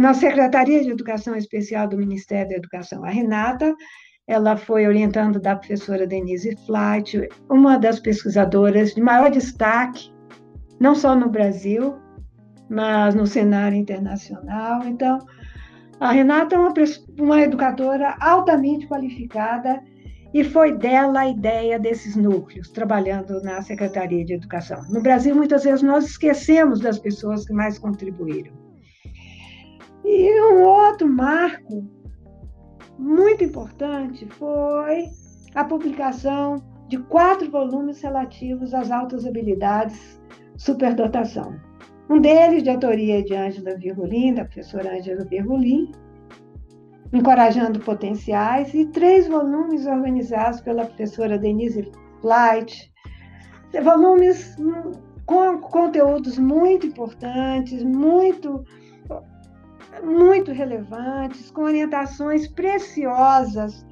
na 0.00 0.14
Secretaria 0.14 0.82
de 0.82 0.90
Educação 0.90 1.34
Especial 1.34 1.88
do 1.88 1.96
Ministério 1.96 2.50
da 2.50 2.56
Educação. 2.56 3.04
A 3.04 3.10
Renata, 3.10 3.74
ela 4.26 4.56
foi 4.56 4.86
orientando 4.86 5.40
da 5.40 5.56
professora 5.56 6.06
Denise 6.06 6.56
Flight, 6.66 7.28
uma 7.50 7.78
das 7.78 7.98
pesquisadoras 8.00 8.94
de 8.94 9.00
maior 9.00 9.30
destaque, 9.30 10.12
não 10.78 10.94
só 10.94 11.14
no 11.14 11.28
Brasil, 11.28 11.96
mas 12.68 13.14
no 13.14 13.26
cenário 13.26 13.76
internacional. 13.76 14.82
Então, 14.84 15.18
a 16.02 16.10
Renata 16.10 16.56
é 16.56 16.58
uma, 16.58 16.74
uma 17.16 17.40
educadora 17.42 18.16
altamente 18.20 18.88
qualificada 18.88 19.80
e 20.34 20.42
foi 20.42 20.76
dela 20.76 21.20
a 21.20 21.28
ideia 21.28 21.78
desses 21.78 22.16
núcleos, 22.16 22.70
trabalhando 22.70 23.40
na 23.42 23.62
Secretaria 23.62 24.24
de 24.24 24.32
Educação. 24.32 24.82
No 24.90 25.00
Brasil, 25.00 25.32
muitas 25.32 25.62
vezes, 25.62 25.80
nós 25.82 26.04
esquecemos 26.06 26.80
das 26.80 26.98
pessoas 26.98 27.46
que 27.46 27.52
mais 27.52 27.78
contribuíram. 27.78 28.52
E 30.04 30.40
um 30.52 30.62
outro 30.64 31.08
marco 31.08 31.88
muito 32.98 33.44
importante 33.44 34.26
foi 34.26 35.04
a 35.54 35.62
publicação 35.62 36.56
de 36.88 36.98
quatro 36.98 37.48
volumes 37.48 38.02
relativos 38.02 38.74
às 38.74 38.90
altas 38.90 39.24
habilidades 39.24 40.20
superdotação. 40.56 41.54
Um 42.08 42.20
deles, 42.20 42.62
de 42.62 42.70
autoria 42.70 43.22
de 43.22 43.34
Ângela 43.34 43.76
Virgulin, 43.76 44.34
da 44.34 44.44
professora 44.44 44.96
Ângela 44.96 45.24
Virgulin, 45.24 45.92
Encorajando 47.12 47.80
Potenciais, 47.80 48.72
e 48.74 48.86
três 48.86 49.28
volumes 49.28 49.86
organizados 49.86 50.60
pela 50.60 50.86
professora 50.86 51.38
Denise 51.38 51.90
Flight, 52.20 52.92
volumes 53.82 54.56
com 55.26 55.58
conteúdos 55.58 56.38
muito 56.38 56.86
importantes, 56.86 57.82
muito 57.82 58.64
muito 60.02 60.52
relevantes, 60.52 61.50
com 61.50 61.62
orientações 61.62 62.48
preciosas, 62.48 63.86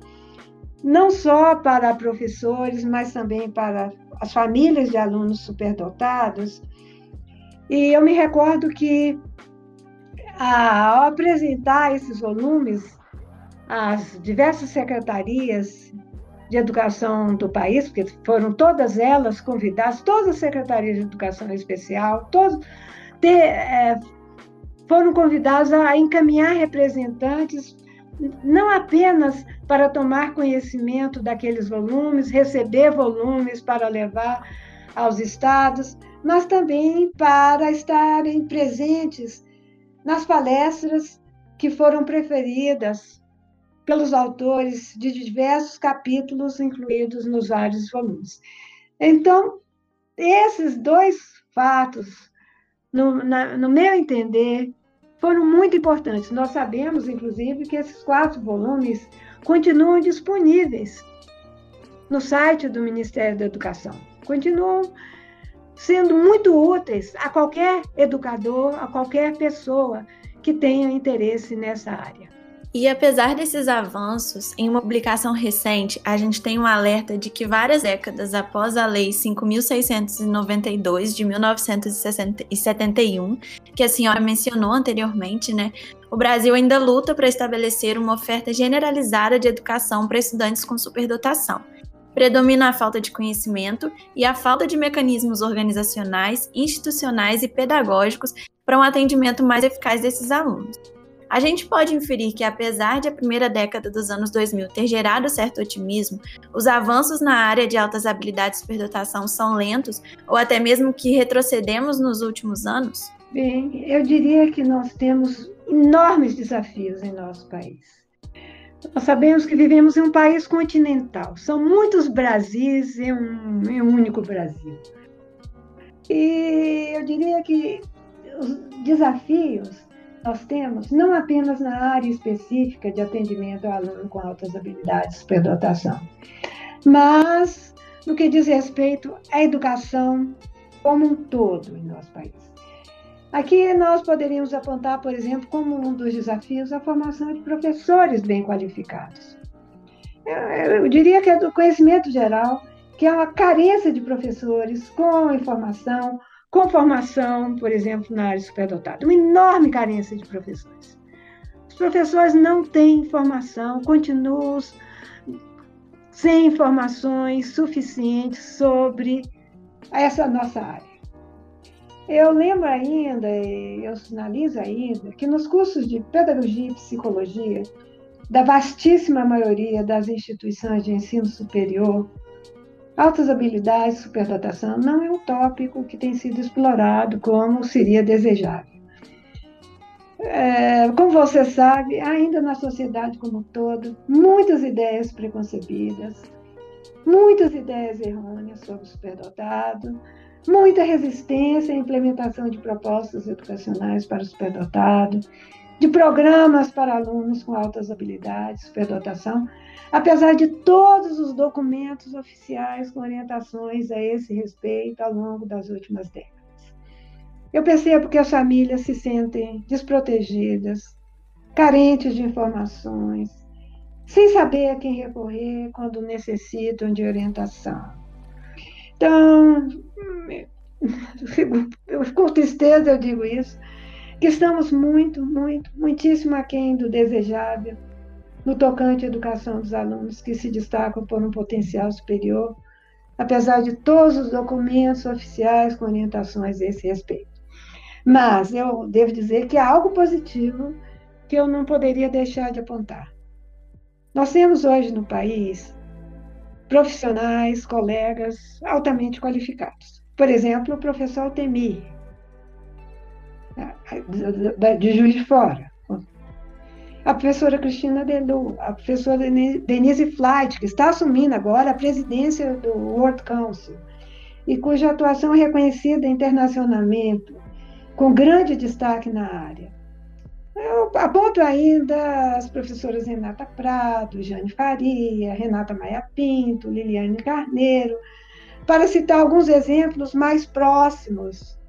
não 0.82 1.10
só 1.10 1.54
para 1.56 1.94
professores, 1.94 2.84
mas 2.84 3.12
também 3.12 3.50
para 3.50 3.92
as 4.20 4.32
famílias 4.32 4.90
de 4.90 4.96
alunos 4.96 5.40
superdotados, 5.40 6.62
e 7.70 7.92
eu 7.94 8.02
me 8.02 8.12
recordo 8.12 8.68
que, 8.68 9.16
ao 10.36 11.04
apresentar 11.04 11.94
esses 11.94 12.18
volumes, 12.18 12.98
as 13.68 14.20
diversas 14.20 14.70
secretarias 14.70 15.94
de 16.50 16.56
educação 16.56 17.36
do 17.36 17.48
país, 17.48 17.86
porque 17.86 18.06
foram 18.26 18.52
todas 18.52 18.98
elas 18.98 19.40
convidadas, 19.40 20.00
todas 20.00 20.30
as 20.30 20.36
secretarias 20.38 20.96
de 20.96 21.02
educação 21.02 21.48
especial, 21.54 22.28
todos, 22.32 22.58
é, 23.22 24.00
foram 24.88 25.12
convidadas 25.14 25.72
a 25.72 25.96
encaminhar 25.96 26.56
representantes, 26.56 27.76
não 28.42 28.68
apenas 28.68 29.46
para 29.68 29.88
tomar 29.88 30.34
conhecimento 30.34 31.22
daqueles 31.22 31.68
volumes, 31.68 32.30
receber 32.30 32.90
volumes 32.90 33.60
para 33.60 33.86
levar 33.86 34.44
aos 34.96 35.20
estados, 35.20 35.96
mas 36.22 36.46
também 36.46 37.10
para 37.12 37.70
estarem 37.70 38.46
presentes 38.46 39.44
nas 40.04 40.24
palestras 40.24 41.20
que 41.58 41.70
foram 41.70 42.04
preferidas 42.04 43.20
pelos 43.84 44.12
autores 44.12 44.94
de 44.96 45.12
diversos 45.12 45.78
capítulos 45.78 46.60
incluídos 46.60 47.26
nos 47.26 47.48
vários 47.48 47.90
volumes. 47.90 48.40
Então, 48.98 49.60
esses 50.16 50.76
dois 50.78 51.42
fatos, 51.54 52.30
no, 52.92 53.16
na, 53.24 53.56
no 53.56 53.68
meu 53.68 53.94
entender, 53.94 54.72
foram 55.18 55.44
muito 55.44 55.76
importantes. 55.76 56.30
Nós 56.30 56.50
sabemos, 56.50 57.08
inclusive, 57.08 57.66
que 57.66 57.76
esses 57.76 58.02
quatro 58.04 58.40
volumes 58.40 59.08
continuam 59.44 60.00
disponíveis 60.00 61.04
no 62.08 62.20
site 62.20 62.68
do 62.68 62.80
Ministério 62.80 63.38
da 63.38 63.46
Educação. 63.46 63.92
Continuam 64.26 64.82
sendo 65.80 66.14
muito 66.14 66.54
úteis 66.54 67.14
a 67.16 67.28
qualquer 67.30 67.80
educador, 67.96 68.74
a 68.74 68.86
qualquer 68.86 69.34
pessoa 69.38 70.06
que 70.42 70.52
tenha 70.52 70.90
interesse 70.90 71.56
nessa 71.56 71.92
área. 71.92 72.28
E 72.72 72.86
apesar 72.86 73.34
desses 73.34 73.66
avanços, 73.66 74.52
em 74.58 74.68
uma 74.68 74.82
publicação 74.82 75.32
recente, 75.32 75.98
a 76.04 76.18
gente 76.18 76.42
tem 76.42 76.58
um 76.58 76.66
alerta 76.66 77.16
de 77.16 77.30
que 77.30 77.46
várias 77.46 77.82
décadas 77.82 78.34
após 78.34 78.76
a 78.76 78.84
Lei 78.84 79.08
5.692 79.08 81.16
de 81.16 81.24
1971, 81.24 83.38
que 83.74 83.82
a 83.82 83.88
senhora 83.88 84.20
mencionou 84.20 84.72
anteriormente, 84.72 85.54
né, 85.54 85.72
o 86.10 86.16
Brasil 86.16 86.54
ainda 86.54 86.78
luta 86.78 87.14
para 87.14 87.26
estabelecer 87.26 87.96
uma 87.96 88.12
oferta 88.14 88.52
generalizada 88.52 89.38
de 89.38 89.48
educação 89.48 90.06
para 90.06 90.18
estudantes 90.18 90.62
com 90.64 90.76
superdotação. 90.76 91.62
Predomina 92.14 92.68
a 92.68 92.72
falta 92.72 93.00
de 93.00 93.10
conhecimento 93.10 93.90
e 94.14 94.24
a 94.24 94.34
falta 94.34 94.66
de 94.66 94.76
mecanismos 94.76 95.40
organizacionais, 95.42 96.50
institucionais 96.54 97.42
e 97.42 97.48
pedagógicos 97.48 98.34
para 98.64 98.78
um 98.78 98.82
atendimento 98.82 99.42
mais 99.42 99.64
eficaz 99.64 100.00
desses 100.00 100.30
alunos. 100.30 100.76
A 101.30 101.38
gente 101.38 101.66
pode 101.66 101.94
inferir 101.94 102.32
que, 102.32 102.42
apesar 102.42 103.00
de 103.00 103.06
a 103.06 103.12
primeira 103.12 103.48
década 103.48 103.88
dos 103.88 104.10
anos 104.10 104.32
2000 104.32 104.68
ter 104.70 104.88
gerado 104.88 105.28
certo 105.28 105.60
otimismo, 105.60 106.20
os 106.52 106.66
avanços 106.66 107.20
na 107.20 107.34
área 107.34 107.68
de 107.68 107.76
altas 107.76 108.04
habilidades 108.04 108.58
de 108.58 108.62
superdotação 108.62 109.28
são 109.28 109.54
lentos 109.54 110.02
ou 110.26 110.36
até 110.36 110.58
mesmo 110.58 110.92
que 110.92 111.12
retrocedemos 111.12 112.00
nos 112.00 112.20
últimos 112.20 112.66
anos? 112.66 113.12
Bem, 113.30 113.84
eu 113.88 114.02
diria 114.02 114.50
que 114.50 114.64
nós 114.64 114.92
temos 114.94 115.48
enormes 115.68 116.34
desafios 116.34 117.00
em 117.04 117.12
nosso 117.12 117.48
país. 117.48 117.99
Nós 118.94 119.04
sabemos 119.04 119.44
que 119.44 119.54
vivemos 119.54 119.96
em 119.96 120.02
um 120.02 120.12
país 120.12 120.46
continental, 120.46 121.36
são 121.36 121.62
muitos 121.62 122.08
Brasis 122.08 122.98
em 122.98 123.12
um, 123.12 123.62
um 123.68 123.94
único 123.94 124.22
Brasil. 124.22 124.78
E 126.08 126.92
eu 126.94 127.04
diria 127.04 127.42
que 127.42 127.80
os 128.38 128.56
desafios 128.84 129.86
nós 130.24 130.44
temos, 130.46 130.90
não 130.90 131.12
apenas 131.14 131.60
na 131.60 131.94
área 131.94 132.08
específica 132.08 132.90
de 132.90 133.00
atendimento 133.00 133.66
ao 133.66 133.72
aluno 133.74 134.08
com 134.08 134.20
altas 134.20 134.54
habilidades 134.54 135.14
de 135.14 135.20
superdotação, 135.20 136.00
mas 136.84 137.74
no 138.06 138.14
que 138.14 138.28
diz 138.28 138.46
respeito 138.46 139.14
à 139.32 139.42
educação 139.42 140.34
como 140.82 141.06
um 141.06 141.14
todo 141.14 141.76
em 141.76 141.84
nosso 141.84 142.10
país. 142.12 142.49
Aqui 143.32 143.72
nós 143.74 144.02
poderíamos 144.02 144.52
apontar, 144.52 145.00
por 145.00 145.14
exemplo, 145.14 145.46
como 145.48 145.76
um 145.76 145.94
dos 145.94 146.12
desafios 146.12 146.72
a 146.72 146.80
formação 146.80 147.32
de 147.32 147.40
professores 147.40 148.22
bem 148.22 148.42
qualificados. 148.42 149.38
Eu, 150.26 150.88
diria 150.88 151.22
que 151.22 151.30
é 151.30 151.38
do 151.38 151.52
conhecimento 151.52 152.10
geral, 152.10 152.62
que 152.98 153.06
é 153.06 153.12
uma 153.12 153.28
carência 153.28 153.92
de 153.92 154.00
professores 154.00 154.88
com 154.90 155.32
informação, 155.32 156.20
com 156.50 156.68
formação, 156.68 157.54
por 157.56 157.70
exemplo, 157.70 158.14
na 158.14 158.30
área 158.30 158.40
superdotada. 158.40 159.06
Uma 159.06 159.14
enorme 159.14 159.70
carência 159.70 160.16
de 160.16 160.26
professores. 160.26 160.98
Os 161.68 161.74
professores 161.74 162.34
não 162.34 162.64
têm 162.64 163.00
informação, 163.00 163.80
continuam 163.82 164.58
sem 166.10 166.46
informações 166.46 167.54
suficientes 167.54 168.56
sobre 168.56 169.22
essa 169.92 170.26
nossa 170.26 170.60
área. 170.60 170.89
Eu 172.10 172.32
lembro 172.32 172.66
ainda, 172.66 173.28
eu 173.28 173.96
sinalizo 173.96 174.58
ainda, 174.58 175.12
que 175.12 175.26
nos 175.28 175.46
cursos 175.46 175.86
de 175.88 176.00
pedagogia 176.00 176.70
e 176.70 176.74
psicologia, 176.74 177.62
da 178.28 178.42
vastíssima 178.42 179.24
maioria 179.24 179.84
das 179.84 180.08
instituições 180.08 180.84
de 180.84 180.92
ensino 180.92 181.26
superior, 181.26 182.10
Altas 183.00 183.30
habilidades, 183.30 184.00
superdotação 184.00 184.76
não 184.76 185.02
é 185.02 185.10
um 185.10 185.18
tópico 185.20 185.84
que 185.84 185.96
tem 185.96 186.12
sido 186.12 186.38
explorado 186.38 187.18
como 187.18 187.64
seria 187.64 188.02
desejável. 188.02 188.78
É, 190.18 190.86
como 190.92 191.10
você 191.10 191.46
sabe, 191.46 191.98
ainda 191.98 192.42
na 192.42 192.54
sociedade 192.54 193.16
como 193.16 193.38
um 193.38 193.42
todo, 193.42 193.96
muitas 194.06 194.62
ideias 194.62 195.10
preconcebidas, 195.12 196.30
muitas 197.06 197.54
ideias 197.54 197.98
errôneas 198.02 198.60
sobre 198.60 198.82
o 198.82 198.86
superdotado, 198.86 199.98
muita 200.46 200.82
resistência 200.82 201.74
à 201.74 201.76
implementação 201.76 202.48
de 202.48 202.58
propostas 202.58 203.28
educacionais 203.28 204.06
para 204.06 204.22
o 204.22 204.24
superdotado, 204.24 205.20
de 205.78 205.88
programas 205.88 206.70
para 206.70 206.96
alunos 206.96 207.42
com 207.42 207.54
altas 207.54 207.90
habilidades, 207.90 208.66
superdotação, 208.66 209.48
apesar 209.90 210.34
de 210.34 210.46
todos 210.46 211.18
os 211.18 211.32
documentos 211.32 212.14
oficiais 212.14 212.90
com 212.90 213.00
orientações 213.00 213.90
a 213.90 214.00
esse 214.00 214.34
respeito 214.34 215.00
ao 215.00 215.12
longo 215.12 215.46
das 215.46 215.68
últimas 215.70 216.08
décadas. 216.10 216.40
Eu 217.52 217.62
percebo 217.62 218.08
que 218.08 218.18
as 218.18 218.30
famílias 218.30 218.82
se 218.82 218.94
sentem 218.94 219.64
desprotegidas, 219.66 220.96
carentes 221.54 222.14
de 222.14 222.22
informações, 222.22 223.30
sem 224.06 224.28
saber 224.30 224.70
a 224.70 224.76
quem 224.76 224.94
recorrer 224.94 225.70
quando 225.72 226.02
necessitam 226.02 226.92
de 226.92 227.04
orientação. 227.04 227.99
Então, 229.00 229.66
eu 231.18 231.26
fico, 231.26 231.56
eu, 231.86 232.14
com 232.14 232.26
tristeza 232.26 232.90
eu 232.90 232.98
digo 232.98 233.24
isso, 233.24 233.58
que 234.20 234.26
estamos 234.26 234.70
muito, 234.70 235.24
muito, 235.24 235.70
muitíssimo 235.74 236.34
aquém 236.34 236.76
do 236.76 236.90
desejável 236.90 237.78
no 238.44 238.54
tocante 238.54 239.06
à 239.06 239.08
educação 239.08 239.62
dos 239.62 239.72
alunos 239.72 240.20
que 240.20 240.34
se 240.34 240.50
destacam 240.50 241.06
por 241.06 241.22
um 241.22 241.30
potencial 241.30 241.90
superior, 241.90 242.54
apesar 243.16 243.62
de 243.62 243.74
todos 243.74 244.18
os 244.18 244.30
documentos 244.30 245.06
oficiais 245.06 245.74
com 245.74 245.86
orientações 245.86 246.60
a 246.60 246.66
esse 246.66 246.86
respeito. 246.86 247.40
Mas 248.04 248.52
eu 248.52 248.86
devo 248.86 249.12
dizer 249.12 249.46
que 249.46 249.56
há 249.56 249.66
algo 249.66 249.92
positivo 249.92 250.74
que 251.26 251.36
eu 251.36 251.46
não 251.46 251.64
poderia 251.64 252.10
deixar 252.10 252.52
de 252.52 252.60
apontar. 252.60 253.10
Nós 254.14 254.30
temos 254.30 254.66
hoje 254.66 254.92
no 254.92 255.06
país 255.06 255.74
profissionais, 256.70 257.66
colegas 257.66 258.60
altamente 258.64 259.20
qualificados. 259.20 260.02
Por 260.16 260.30
exemplo, 260.30 260.74
o 260.74 260.78
professor 260.78 261.24
Altemir, 261.24 261.82
de 264.78 264.92
Juiz 264.92 265.14
de 265.14 265.24
Fora, 265.24 265.70
a 267.04 267.12
professora 267.12 267.58
Cristina 267.58 268.04
Delu, 268.04 268.56
a 268.60 268.72
professora 268.72 269.28
Denise 269.66 270.12
Flight, 270.12 270.60
que 270.60 270.66
está 270.66 270.90
assumindo 270.90 271.34
agora 271.34 271.70
a 271.70 271.74
presidência 271.74 272.54
do 272.54 272.70
World 272.70 273.22
Council 273.24 273.76
e 274.46 274.56
cuja 274.56 274.90
atuação 274.90 275.34
é 275.34 275.38
reconhecida 275.38 276.06
internacionalmente, 276.06 277.34
com 277.96 278.14
grande 278.14 278.54
destaque 278.54 279.10
na 279.10 279.26
área. 279.26 279.79
Eu 280.54 280.90
aponto 280.96 281.40
ainda 281.40 282.36
as 282.36 282.50
professoras 282.50 283.06
Renata 283.06 283.46
Prado, 283.46 284.22
Jane 284.22 284.50
Faria, 284.50 285.34
Renata 285.34 285.74
Maia 285.74 286.06
Pinto, 286.14 286.70
Liliane 286.70 287.16
Carneiro, 287.16 287.96
para 288.66 288.86
citar 288.86 289.20
alguns 289.20 289.48
exemplos 289.48 290.12
mais 290.12 290.44
próximos, 290.44 291.60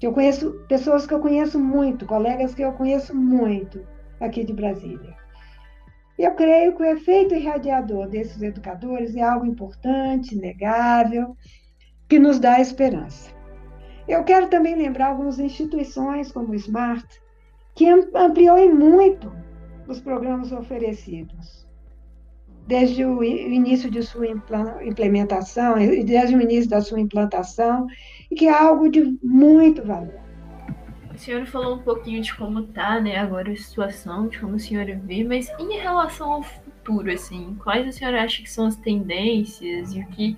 eu 0.00 0.12
conheço, 0.12 0.52
pessoas 0.68 1.06
que 1.06 1.12
eu 1.12 1.18
conheço 1.18 1.58
muito, 1.58 2.06
colegas 2.06 2.54
que 2.54 2.62
eu 2.62 2.72
conheço 2.72 3.14
muito 3.16 3.84
aqui 4.20 4.44
de 4.44 4.52
Brasília. 4.52 5.16
Eu 6.16 6.34
creio 6.34 6.74
que 6.74 6.82
o 6.82 6.86
efeito 6.86 7.34
irradiador 7.34 8.08
desses 8.08 8.40
educadores 8.40 9.16
é 9.16 9.22
algo 9.22 9.46
importante, 9.46 10.36
negável, 10.36 11.36
que 12.08 12.18
nos 12.18 12.38
dá 12.38 12.60
esperança. 12.60 13.32
Eu 14.06 14.22
quero 14.24 14.48
também 14.48 14.76
lembrar 14.76 15.08
algumas 15.08 15.38
instituições 15.38 16.30
como 16.30 16.52
o 16.52 16.54
SMART, 16.54 17.06
que 17.78 17.88
ampliou 17.88 18.58
em 18.58 18.74
muito 18.74 19.32
os 19.86 20.00
programas 20.00 20.50
oferecidos. 20.50 21.64
Desde 22.66 23.04
o 23.04 23.22
início 23.22 23.88
de 23.88 24.02
sua 24.02 24.26
implementação, 24.82 25.76
desde 25.76 26.34
o 26.34 26.42
início 26.42 26.68
da 26.68 26.80
sua 26.80 26.98
implantação, 26.98 27.86
e 28.28 28.34
que 28.34 28.48
é 28.48 28.52
algo 28.52 28.90
de 28.90 29.16
muito 29.22 29.86
valor. 29.86 30.20
A 31.08 31.16
senhora 31.16 31.46
falou 31.46 31.76
um 31.76 31.82
pouquinho 31.82 32.20
de 32.20 32.34
como 32.34 32.64
tá, 32.64 33.00
né, 33.00 33.16
agora 33.16 33.52
a 33.52 33.56
situação, 33.56 34.26
de 34.26 34.40
como 34.40 34.56
a 34.56 34.58
senhora 34.58 35.00
vê, 35.04 35.22
mas 35.22 35.48
em 35.60 35.78
relação 35.78 36.32
ao 36.32 36.42
futuro, 36.42 37.12
assim, 37.12 37.56
quais 37.62 37.86
a 37.86 37.92
senhora 37.92 38.24
acha 38.24 38.42
que 38.42 38.50
são 38.50 38.66
as 38.66 38.76
tendências 38.76 39.94
e 39.94 40.00
o 40.00 40.06
que 40.08 40.36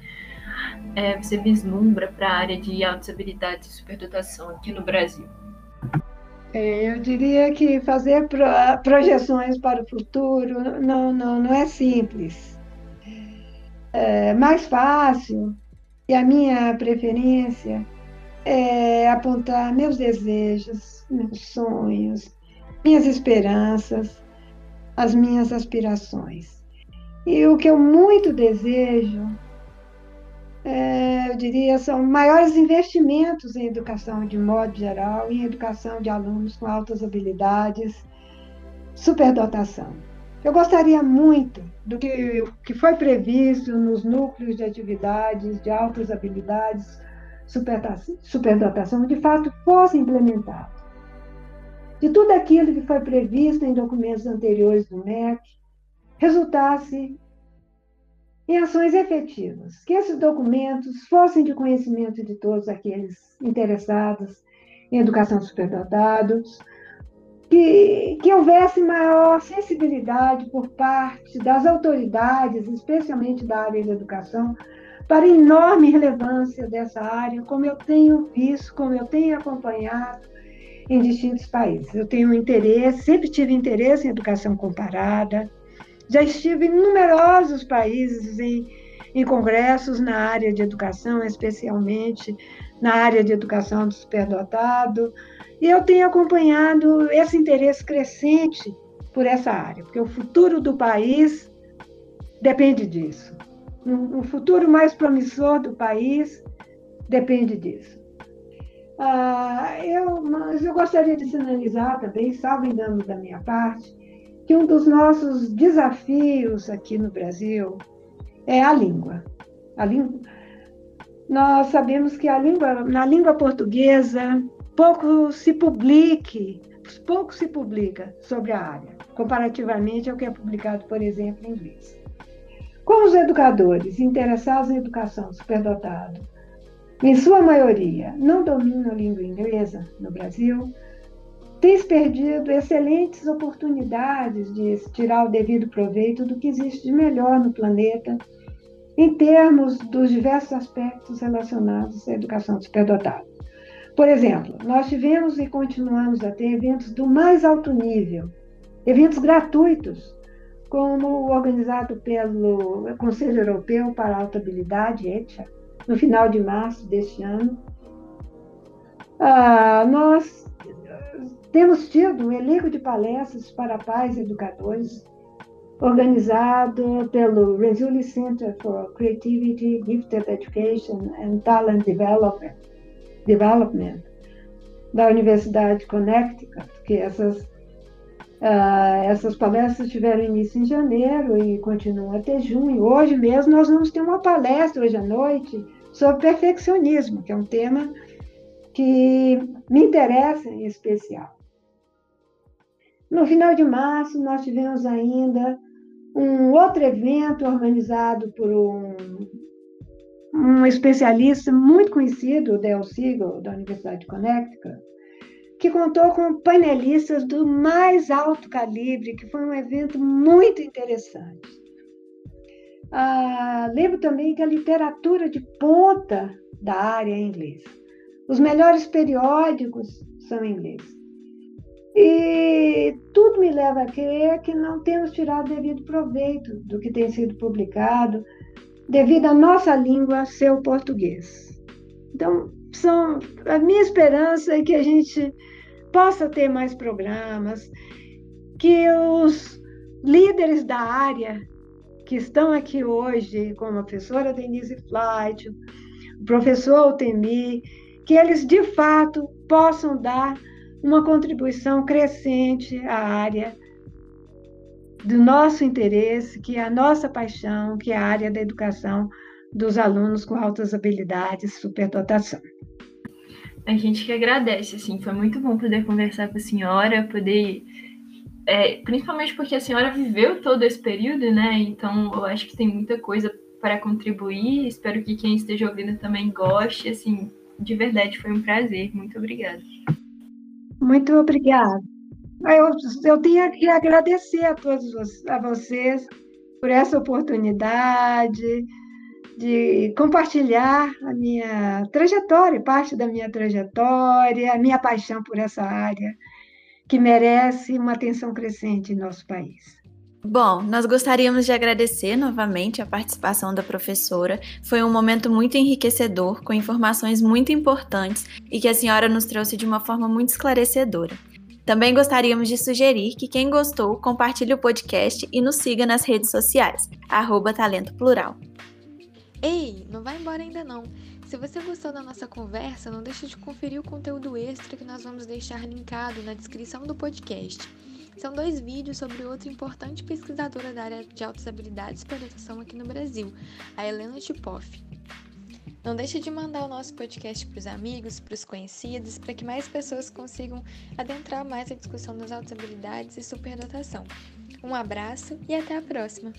é, 0.94 1.16
você 1.16 1.38
vislumbra 1.38 2.08
para 2.08 2.28
a 2.28 2.36
área 2.36 2.60
de 2.60 2.84
altas 2.84 3.08
habilidades 3.08 3.70
e 3.70 3.72
superdotação 3.78 4.50
aqui 4.50 4.72
no 4.72 4.82
Brasil? 4.82 5.26
É, 6.52 6.90
eu 6.90 7.00
diria 7.00 7.52
que 7.52 7.80
fazer 7.80 8.28
projeções 8.82 9.58
para 9.58 9.82
o 9.82 9.88
futuro 9.88 10.80
não, 10.80 11.12
não, 11.12 11.40
não 11.40 11.54
é 11.54 11.66
simples. 11.66 12.58
É 13.92 14.34
mais 14.34 14.66
fácil, 14.66 15.54
e 16.08 16.14
a 16.14 16.24
minha 16.24 16.74
preferência 16.74 17.86
é, 18.44 19.08
apontar 19.08 19.72
meus 19.74 19.96
desejos, 19.96 21.04
meus 21.08 21.46
sonhos, 21.46 22.36
minhas 22.84 23.06
esperanças, 23.06 24.20
as 24.96 25.14
minhas 25.14 25.52
aspirações. 25.52 26.60
E 27.26 27.46
o 27.46 27.56
que 27.56 27.68
eu 27.68 27.78
muito 27.78 28.32
desejo, 28.32 29.24
é, 30.70 31.30
eu 31.30 31.36
diria, 31.36 31.78
são 31.78 32.04
maiores 32.04 32.56
investimentos 32.56 33.56
em 33.56 33.66
educação 33.66 34.24
de 34.24 34.38
modo 34.38 34.76
geral, 34.76 35.30
em 35.30 35.44
educação 35.44 36.00
de 36.00 36.08
alunos 36.08 36.56
com 36.56 36.66
altas 36.66 37.02
habilidades, 37.02 38.04
superdotação. 38.94 39.92
Eu 40.44 40.52
gostaria 40.52 41.02
muito 41.02 41.60
do 41.84 41.98
que, 41.98 42.44
que 42.64 42.72
foi 42.72 42.94
previsto 42.94 43.76
nos 43.76 44.04
núcleos 44.04 44.56
de 44.56 44.64
atividades 44.64 45.60
de 45.60 45.70
altas 45.70 46.10
habilidades, 46.10 47.00
superdotação, 48.22 49.06
de 49.06 49.16
fato 49.16 49.52
fosse 49.64 49.98
implementado. 49.98 50.70
De 52.00 52.10
tudo 52.10 52.32
aquilo 52.32 52.72
que 52.72 52.86
foi 52.86 53.00
previsto 53.00 53.64
em 53.64 53.74
documentos 53.74 54.26
anteriores 54.26 54.86
do 54.86 55.04
MEC, 55.04 55.40
resultasse 56.16 57.18
em 58.50 58.58
ações 58.58 58.94
efetivas, 58.94 59.84
que 59.84 59.92
esses 59.92 60.18
documentos 60.18 61.06
fossem 61.08 61.44
de 61.44 61.54
conhecimento 61.54 62.24
de 62.24 62.34
todos 62.34 62.68
aqueles 62.68 63.16
interessados 63.40 64.42
em 64.90 64.98
educação 64.98 65.40
superdotados, 65.40 66.58
que, 67.48 68.18
que 68.20 68.34
houvesse 68.34 68.82
maior 68.82 69.40
sensibilidade 69.40 70.50
por 70.50 70.66
parte 70.70 71.38
das 71.38 71.64
autoridades, 71.64 72.66
especialmente 72.66 73.44
da 73.44 73.66
área 73.66 73.84
de 73.84 73.90
educação, 73.90 74.56
para 75.06 75.26
a 75.26 75.28
enorme 75.28 75.92
relevância 75.92 76.68
dessa 76.68 77.00
área, 77.00 77.42
como 77.42 77.64
eu 77.64 77.76
tenho 77.76 78.30
visto, 78.34 78.74
como 78.74 78.94
eu 78.94 79.06
tenho 79.06 79.38
acompanhado 79.38 80.28
em 80.88 81.00
distintos 81.00 81.46
países. 81.46 81.94
Eu 81.94 82.06
tenho 82.06 82.34
interesse, 82.34 83.02
sempre 83.02 83.30
tive 83.30 83.52
interesse 83.52 84.08
em 84.08 84.10
educação 84.10 84.56
comparada, 84.56 85.48
já 86.10 86.22
estive 86.22 86.66
em 86.66 86.74
numerosos 86.74 87.62
países 87.62 88.38
em, 88.38 88.66
em 89.14 89.24
congressos 89.24 90.00
na 90.00 90.16
área 90.16 90.52
de 90.52 90.60
educação, 90.60 91.24
especialmente 91.24 92.36
na 92.82 92.94
área 92.94 93.22
de 93.22 93.32
educação 93.32 93.86
do 93.86 93.94
superdotado, 93.94 95.14
e 95.60 95.70
eu 95.70 95.82
tenho 95.82 96.06
acompanhado 96.06 97.10
esse 97.12 97.36
interesse 97.36 97.84
crescente 97.84 98.74
por 99.14 99.24
essa 99.24 99.52
área, 99.52 99.84
porque 99.84 100.00
o 100.00 100.06
futuro 100.06 100.60
do 100.60 100.76
país 100.76 101.50
depende 102.42 102.86
disso. 102.86 103.36
O 103.86 104.22
futuro 104.22 104.68
mais 104.68 104.94
promissor 104.94 105.60
do 105.60 105.72
país 105.72 106.42
depende 107.08 107.56
disso. 107.56 108.00
Ah, 108.98 109.78
eu, 109.82 110.20
mas 110.22 110.64
eu 110.64 110.74
gostaria 110.74 111.16
de 111.16 111.24
sinalizar 111.24 112.00
também, 112.00 112.32
salvo 112.34 112.66
engano 112.66 112.98
da 113.04 113.16
minha 113.16 113.40
parte, 113.40 113.96
que 114.50 114.56
um 114.56 114.66
dos 114.66 114.84
nossos 114.84 115.48
desafios 115.48 116.68
aqui 116.68 116.98
no 116.98 117.08
Brasil 117.08 117.78
é 118.48 118.60
a 118.60 118.72
língua. 118.72 119.22
A 119.76 119.84
língua 119.84 120.18
nós 121.28 121.68
sabemos 121.68 122.16
que 122.16 122.28
língua, 122.28 122.82
na 122.82 123.06
língua 123.06 123.34
portuguesa 123.34 124.42
pouco 124.74 125.30
se 125.30 125.54
publique, 125.54 126.60
pouco 127.06 127.32
se 127.32 127.46
publica 127.46 128.12
sobre 128.22 128.50
a 128.50 128.60
área, 128.60 128.90
comparativamente 129.14 130.10
ao 130.10 130.16
que 130.16 130.24
é 130.24 130.30
publicado, 130.32 130.84
por 130.86 131.00
exemplo, 131.00 131.46
em 131.46 131.52
inglês. 131.52 131.96
Como 132.84 133.06
os 133.06 133.14
educadores 133.14 134.00
interessados 134.00 134.68
em 134.68 134.78
educação 134.78 135.32
superdotado, 135.32 136.26
em 137.04 137.14
sua 137.14 137.40
maioria, 137.40 138.16
não 138.18 138.42
dominam 138.42 138.90
a 138.90 138.94
língua 138.94 139.22
inglesa 139.22 139.86
no 140.00 140.10
Brasil, 140.10 140.74
tens 141.60 141.84
perdido 141.84 142.50
excelentes 142.50 143.26
oportunidades 143.26 144.52
de 144.54 144.76
tirar 144.92 145.26
o 145.26 145.30
devido 145.30 145.68
proveito 145.68 146.24
do 146.24 146.36
que 146.36 146.48
existe 146.48 146.84
de 146.84 146.92
melhor 146.92 147.38
no 147.40 147.52
planeta 147.52 148.16
em 148.96 149.14
termos 149.14 149.78
dos 149.78 150.10
diversos 150.10 150.52
aspectos 150.52 151.20
relacionados 151.20 152.08
à 152.08 152.12
educação 152.12 152.60
superdotada. 152.60 153.24
Por 153.96 154.08
exemplo, 154.08 154.56
nós 154.64 154.88
tivemos 154.88 155.38
e 155.38 155.46
continuamos 155.46 156.24
a 156.24 156.30
ter 156.30 156.52
eventos 156.52 156.90
do 156.92 157.06
mais 157.06 157.44
alto 157.44 157.72
nível, 157.72 158.30
eventos 158.86 159.18
gratuitos, 159.18 160.14
como 160.70 161.30
organizado 161.30 161.96
pelo 161.96 162.96
Conselho 162.96 163.40
Europeu 163.40 163.92
para 163.92 164.16
a 164.16 164.20
Alta 164.20 164.38
Habilidade, 164.38 165.26
no 165.86 165.98
final 165.98 166.28
de 166.28 166.40
março 166.40 166.88
deste 166.88 167.22
ano. 167.22 167.58
Ah, 169.18 169.84
nós 169.90 170.49
temos 171.52 171.88
tido 171.88 172.28
um 172.28 172.32
elenco 172.32 172.70
de 172.70 172.78
palestras 172.78 173.50
para 173.50 173.78
pais 173.78 174.16
e 174.16 174.20
educadores, 174.20 175.04
organizado 175.80 177.08
pelo 177.10 177.56
Resili 177.56 178.02
Center 178.02 178.56
for 178.60 178.92
Creativity, 178.94 179.82
Gifted 179.84 180.24
Education 180.28 181.10
and 181.20 181.38
Talent 181.38 181.84
Development, 181.84 182.54
Development 183.26 184.00
da 184.92 185.08
Universidade 185.08 185.80
de 185.80 185.86
Connecticut, 185.86 186.68
que 186.84 186.98
essas, 186.98 187.42
uh, 187.42 189.04
essas 189.04 189.36
palestras 189.36 189.88
tiveram 189.88 190.24
início 190.24 190.60
em 190.60 190.66
janeiro 190.66 191.42
e 191.42 191.58
continuam 191.58 192.16
até 192.16 192.38
junho. 192.40 192.82
Hoje 192.82 193.16
mesmo 193.16 193.56
nós 193.56 193.68
vamos 193.68 193.90
ter 193.90 194.02
uma 194.02 194.20
palestra 194.20 194.84
hoje 194.84 194.96
à 194.96 195.02
noite 195.02 195.64
sobre 195.92 196.20
perfeccionismo, 196.20 197.22
que 197.22 197.32
é 197.32 197.36
um 197.36 197.44
tema 197.44 197.92
que 198.72 199.38
me 199.68 199.84
interessa 199.84 200.48
em 200.48 200.66
especial. 200.66 201.39
No 203.10 203.26
final 203.26 203.54
de 203.54 203.64
março, 203.64 204.22
nós 204.22 204.42
tivemos 204.42 204.86
ainda 204.86 205.58
um 206.14 206.52
outro 206.52 206.82
evento 206.82 207.44
organizado 207.44 208.30
por 208.32 208.50
um, 208.50 208.96
um 210.34 210.66
especialista 210.66 211.52
muito 211.52 211.90
conhecido, 211.90 212.58
Del 212.58 212.84
Siegel, 212.84 213.40
da 213.42 213.52
Universidade 213.52 214.00
de 214.00 214.06
Connecticut, 214.06 214.78
que 215.58 215.70
contou 215.70 216.10
com 216.12 216.40
painelistas 216.40 217.26
do 217.26 217.46
mais 217.46 218.10
alto 218.10 218.48
calibre, 218.48 219.16
que 219.16 219.26
foi 219.28 219.44
um 219.44 219.52
evento 219.52 219.98
muito 219.98 220.62
interessante. 220.62 221.60
Ah, 222.92 223.70
lembro 223.74 224.00
também 224.00 224.34
que 224.34 224.42
a 224.42 224.46
literatura 224.46 225.28
de 225.28 225.40
ponta 225.58 226.34
da 226.62 226.74
área 226.74 227.12
é 227.12 227.18
em 227.18 227.28
inglês. 227.28 227.62
Os 228.28 228.40
melhores 228.40 228.86
periódicos 228.86 230.04
são 230.28 230.44
inglês. 230.44 230.99
E 231.94 232.96
tudo 233.12 233.40
me 233.40 233.50
leva 233.50 233.82
a 233.82 233.86
crer 233.86 234.40
que 234.40 234.54
não 234.54 234.82
temos 234.82 235.10
tirado 235.10 235.54
devido 235.54 235.82
proveito 235.82 236.54
do 236.66 236.78
que 236.78 236.92
tem 236.92 237.10
sido 237.10 237.34
publicado, 237.34 238.24
devido 238.88 239.26
à 239.26 239.34
nossa 239.34 239.74
língua 239.74 240.24
ser 240.24 240.52
o 240.52 240.62
português. 240.62 241.60
Então, 242.14 242.50
são, 242.72 243.18
a 243.46 243.58
minha 243.58 243.82
esperança 243.82 244.54
é 244.54 244.62
que 244.62 244.74
a 244.74 244.82
gente 244.82 245.34
possa 245.92 246.28
ter 246.28 246.48
mais 246.48 246.74
programas, 246.74 247.70
que 248.58 248.88
os 248.90 249.60
líderes 250.04 250.64
da 250.64 250.78
área 250.78 251.40
que 252.06 252.16
estão 252.16 252.52
aqui 252.52 252.84
hoje, 252.84 253.54
como 253.54 253.78
a 253.78 253.82
professora 253.82 254.32
Denise 254.32 254.76
Flight, 254.88 255.48
o 256.20 256.24
professor 256.24 256.76
Altemi, 256.76 257.62
que 258.06 258.14
eles 258.14 258.46
de 258.46 258.62
fato 258.64 259.28
possam 259.48 260.00
dar 260.00 260.36
uma 260.82 261.04
contribuição 261.04 261.84
crescente 261.84 262.78
à 262.86 262.98
área 262.98 263.56
do 265.04 265.18
nosso 265.18 265.64
interesse, 265.64 266.40
que 266.40 266.56
é 266.56 266.62
a 266.62 266.70
nossa 266.70 267.08
paixão, 267.08 267.78
que 267.78 267.92
é 267.92 267.96
a 267.96 268.04
área 268.04 268.30
da 268.30 268.40
educação 268.40 269.08
dos 269.52 269.78
alunos 269.78 270.24
com 270.24 270.36
altas 270.36 270.74
habilidades, 270.74 271.54
superdotação. 271.54 272.40
A 273.66 273.76
gente 273.76 274.04
que 274.04 274.12
agradece, 274.12 274.76
assim, 274.76 275.00
foi 275.00 275.12
muito 275.12 275.40
bom 275.40 275.56
poder 275.56 275.84
conversar 275.84 276.28
com 276.28 276.38
a 276.38 276.40
senhora, 276.40 277.02
poder, 277.04 277.62
é, 278.46 278.76
principalmente 278.76 279.34
porque 279.34 279.54
a 279.54 279.60
senhora 279.60 279.90
viveu 279.90 280.40
todo 280.40 280.62
esse 280.62 280.78
período, 280.78 281.30
né? 281.30 281.58
Então, 281.58 282.12
eu 282.14 282.24
acho 282.24 282.46
que 282.46 282.56
tem 282.56 282.68
muita 282.68 282.98
coisa 282.98 283.32
para 283.60 283.78
contribuir. 283.78 284.66
Espero 284.66 285.02
que 285.02 285.16
quem 285.16 285.34
esteja 285.34 285.68
ouvindo 285.68 285.98
também 285.98 286.30
goste. 286.30 286.88
Assim, 286.88 287.30
de 287.58 287.74
verdade, 287.74 288.18
foi 288.18 288.32
um 288.32 288.42
prazer. 288.42 288.90
Muito 288.94 289.18
obrigada. 289.18 289.62
Muito 290.90 291.14
obrigada. 291.14 291.80
Eu, 292.48 292.68
eu 293.04 293.18
tenho 293.22 293.48
que 293.52 293.68
agradecer 293.68 294.44
a 294.44 294.56
todos 294.56 294.92
a 295.28 295.38
vocês 295.38 296.04
por 296.60 296.68
essa 296.68 296.98
oportunidade 296.98 298.66
de 299.38 299.94
compartilhar 299.96 300.90
a 301.04 301.14
minha 301.14 301.86
trajetória, 301.92 302.60
parte 302.60 302.96
da 302.96 303.06
minha 303.06 303.30
trajetória, 303.30 304.52
a 304.52 304.58
minha 304.58 304.80
paixão 304.80 305.22
por 305.22 305.38
essa 305.38 305.62
área, 305.62 306.12
que 306.88 306.98
merece 306.98 307.78
uma 307.78 307.92
atenção 307.92 308.34
crescente 308.34 308.92
em 308.92 308.96
nosso 308.96 309.24
país. 309.28 309.79
Bom, 310.22 310.62
nós 310.62 310.84
gostaríamos 310.84 311.46
de 311.46 311.52
agradecer 311.52 312.14
novamente 312.14 312.82
a 312.82 312.86
participação 312.86 313.54
da 313.54 313.62
professora. 313.62 314.38
Foi 314.62 314.82
um 314.82 314.92
momento 314.92 315.30
muito 315.30 315.56
enriquecedor, 315.56 316.42
com 316.42 316.52
informações 316.52 317.22
muito 317.22 317.50
importantes 317.52 318.26
e 318.50 318.60
que 318.60 318.68
a 318.68 318.74
senhora 318.74 319.08
nos 319.08 319.24
trouxe 319.24 319.56
de 319.56 319.64
uma 319.64 319.80
forma 319.80 320.06
muito 320.06 320.28
esclarecedora. 320.28 321.18
Também 321.64 321.94
gostaríamos 321.94 322.48
de 322.48 322.58
sugerir 322.58 323.14
que 323.16 323.28
quem 323.28 323.48
gostou 323.48 323.96
compartilhe 323.96 324.52
o 324.52 324.58
podcast 324.58 325.26
e 325.32 325.40
nos 325.40 325.56
siga 325.56 325.86
nas 325.86 326.04
redes 326.04 326.30
sociais, 326.30 326.90
arroba 327.08 327.54
Talento 327.54 327.94
Plural. 327.94 328.36
Ei, 329.40 329.86
não 329.90 330.02
vai 330.02 330.18
embora 330.18 330.42
ainda 330.42 330.62
não. 330.62 330.82
Se 331.26 331.36
você 331.36 331.60
gostou 331.60 331.92
da 331.92 332.02
nossa 332.02 332.26
conversa, 332.26 332.90
não 332.90 333.02
deixe 333.02 333.26
de 333.26 333.36
conferir 333.38 333.80
o 333.80 333.88
conteúdo 333.88 334.36
extra 334.36 334.76
que 334.76 334.84
nós 334.84 335.02
vamos 335.02 335.24
deixar 335.24 335.66
linkado 335.66 336.22
na 336.22 336.34
descrição 336.34 336.82
do 336.82 336.94
podcast. 336.94 337.66
São 338.20 338.34
dois 338.34 338.60
vídeos 338.60 338.98
sobre 338.98 339.24
outra 339.24 339.48
importante 339.48 340.04
pesquisadora 340.04 340.74
da 340.74 340.84
área 340.84 341.02
de 341.02 341.24
altas 341.24 341.46
habilidades 341.46 342.00
e 342.00 342.04
superdotação 342.04 342.60
aqui 342.60 342.76
no 342.76 342.84
Brasil, 342.84 343.32
a 343.74 343.86
Helena 343.86 344.20
Tipoff. 344.20 344.84
Não 345.82 345.96
deixe 345.96 346.20
de 346.20 346.30
mandar 346.30 346.66
o 346.66 346.68
nosso 346.68 346.92
podcast 346.92 347.46
para 347.46 347.58
os 347.58 347.66
amigos, 347.66 348.20
para 348.20 348.34
os 348.34 348.44
conhecidos, 348.44 349.16
para 349.16 349.32
que 349.32 349.42
mais 349.42 349.66
pessoas 349.66 350.10
consigam 350.10 350.62
adentrar 350.98 351.46
mais 351.46 351.72
a 351.72 351.74
discussão 351.74 352.14
das 352.18 352.30
altas 352.30 352.52
habilidades 352.52 353.16
e 353.16 353.22
superdotação. 353.22 354.04
Um 354.62 354.74
abraço 354.74 355.40
e 355.48 355.54
até 355.54 355.78
a 355.78 355.82
próxima! 355.82 356.30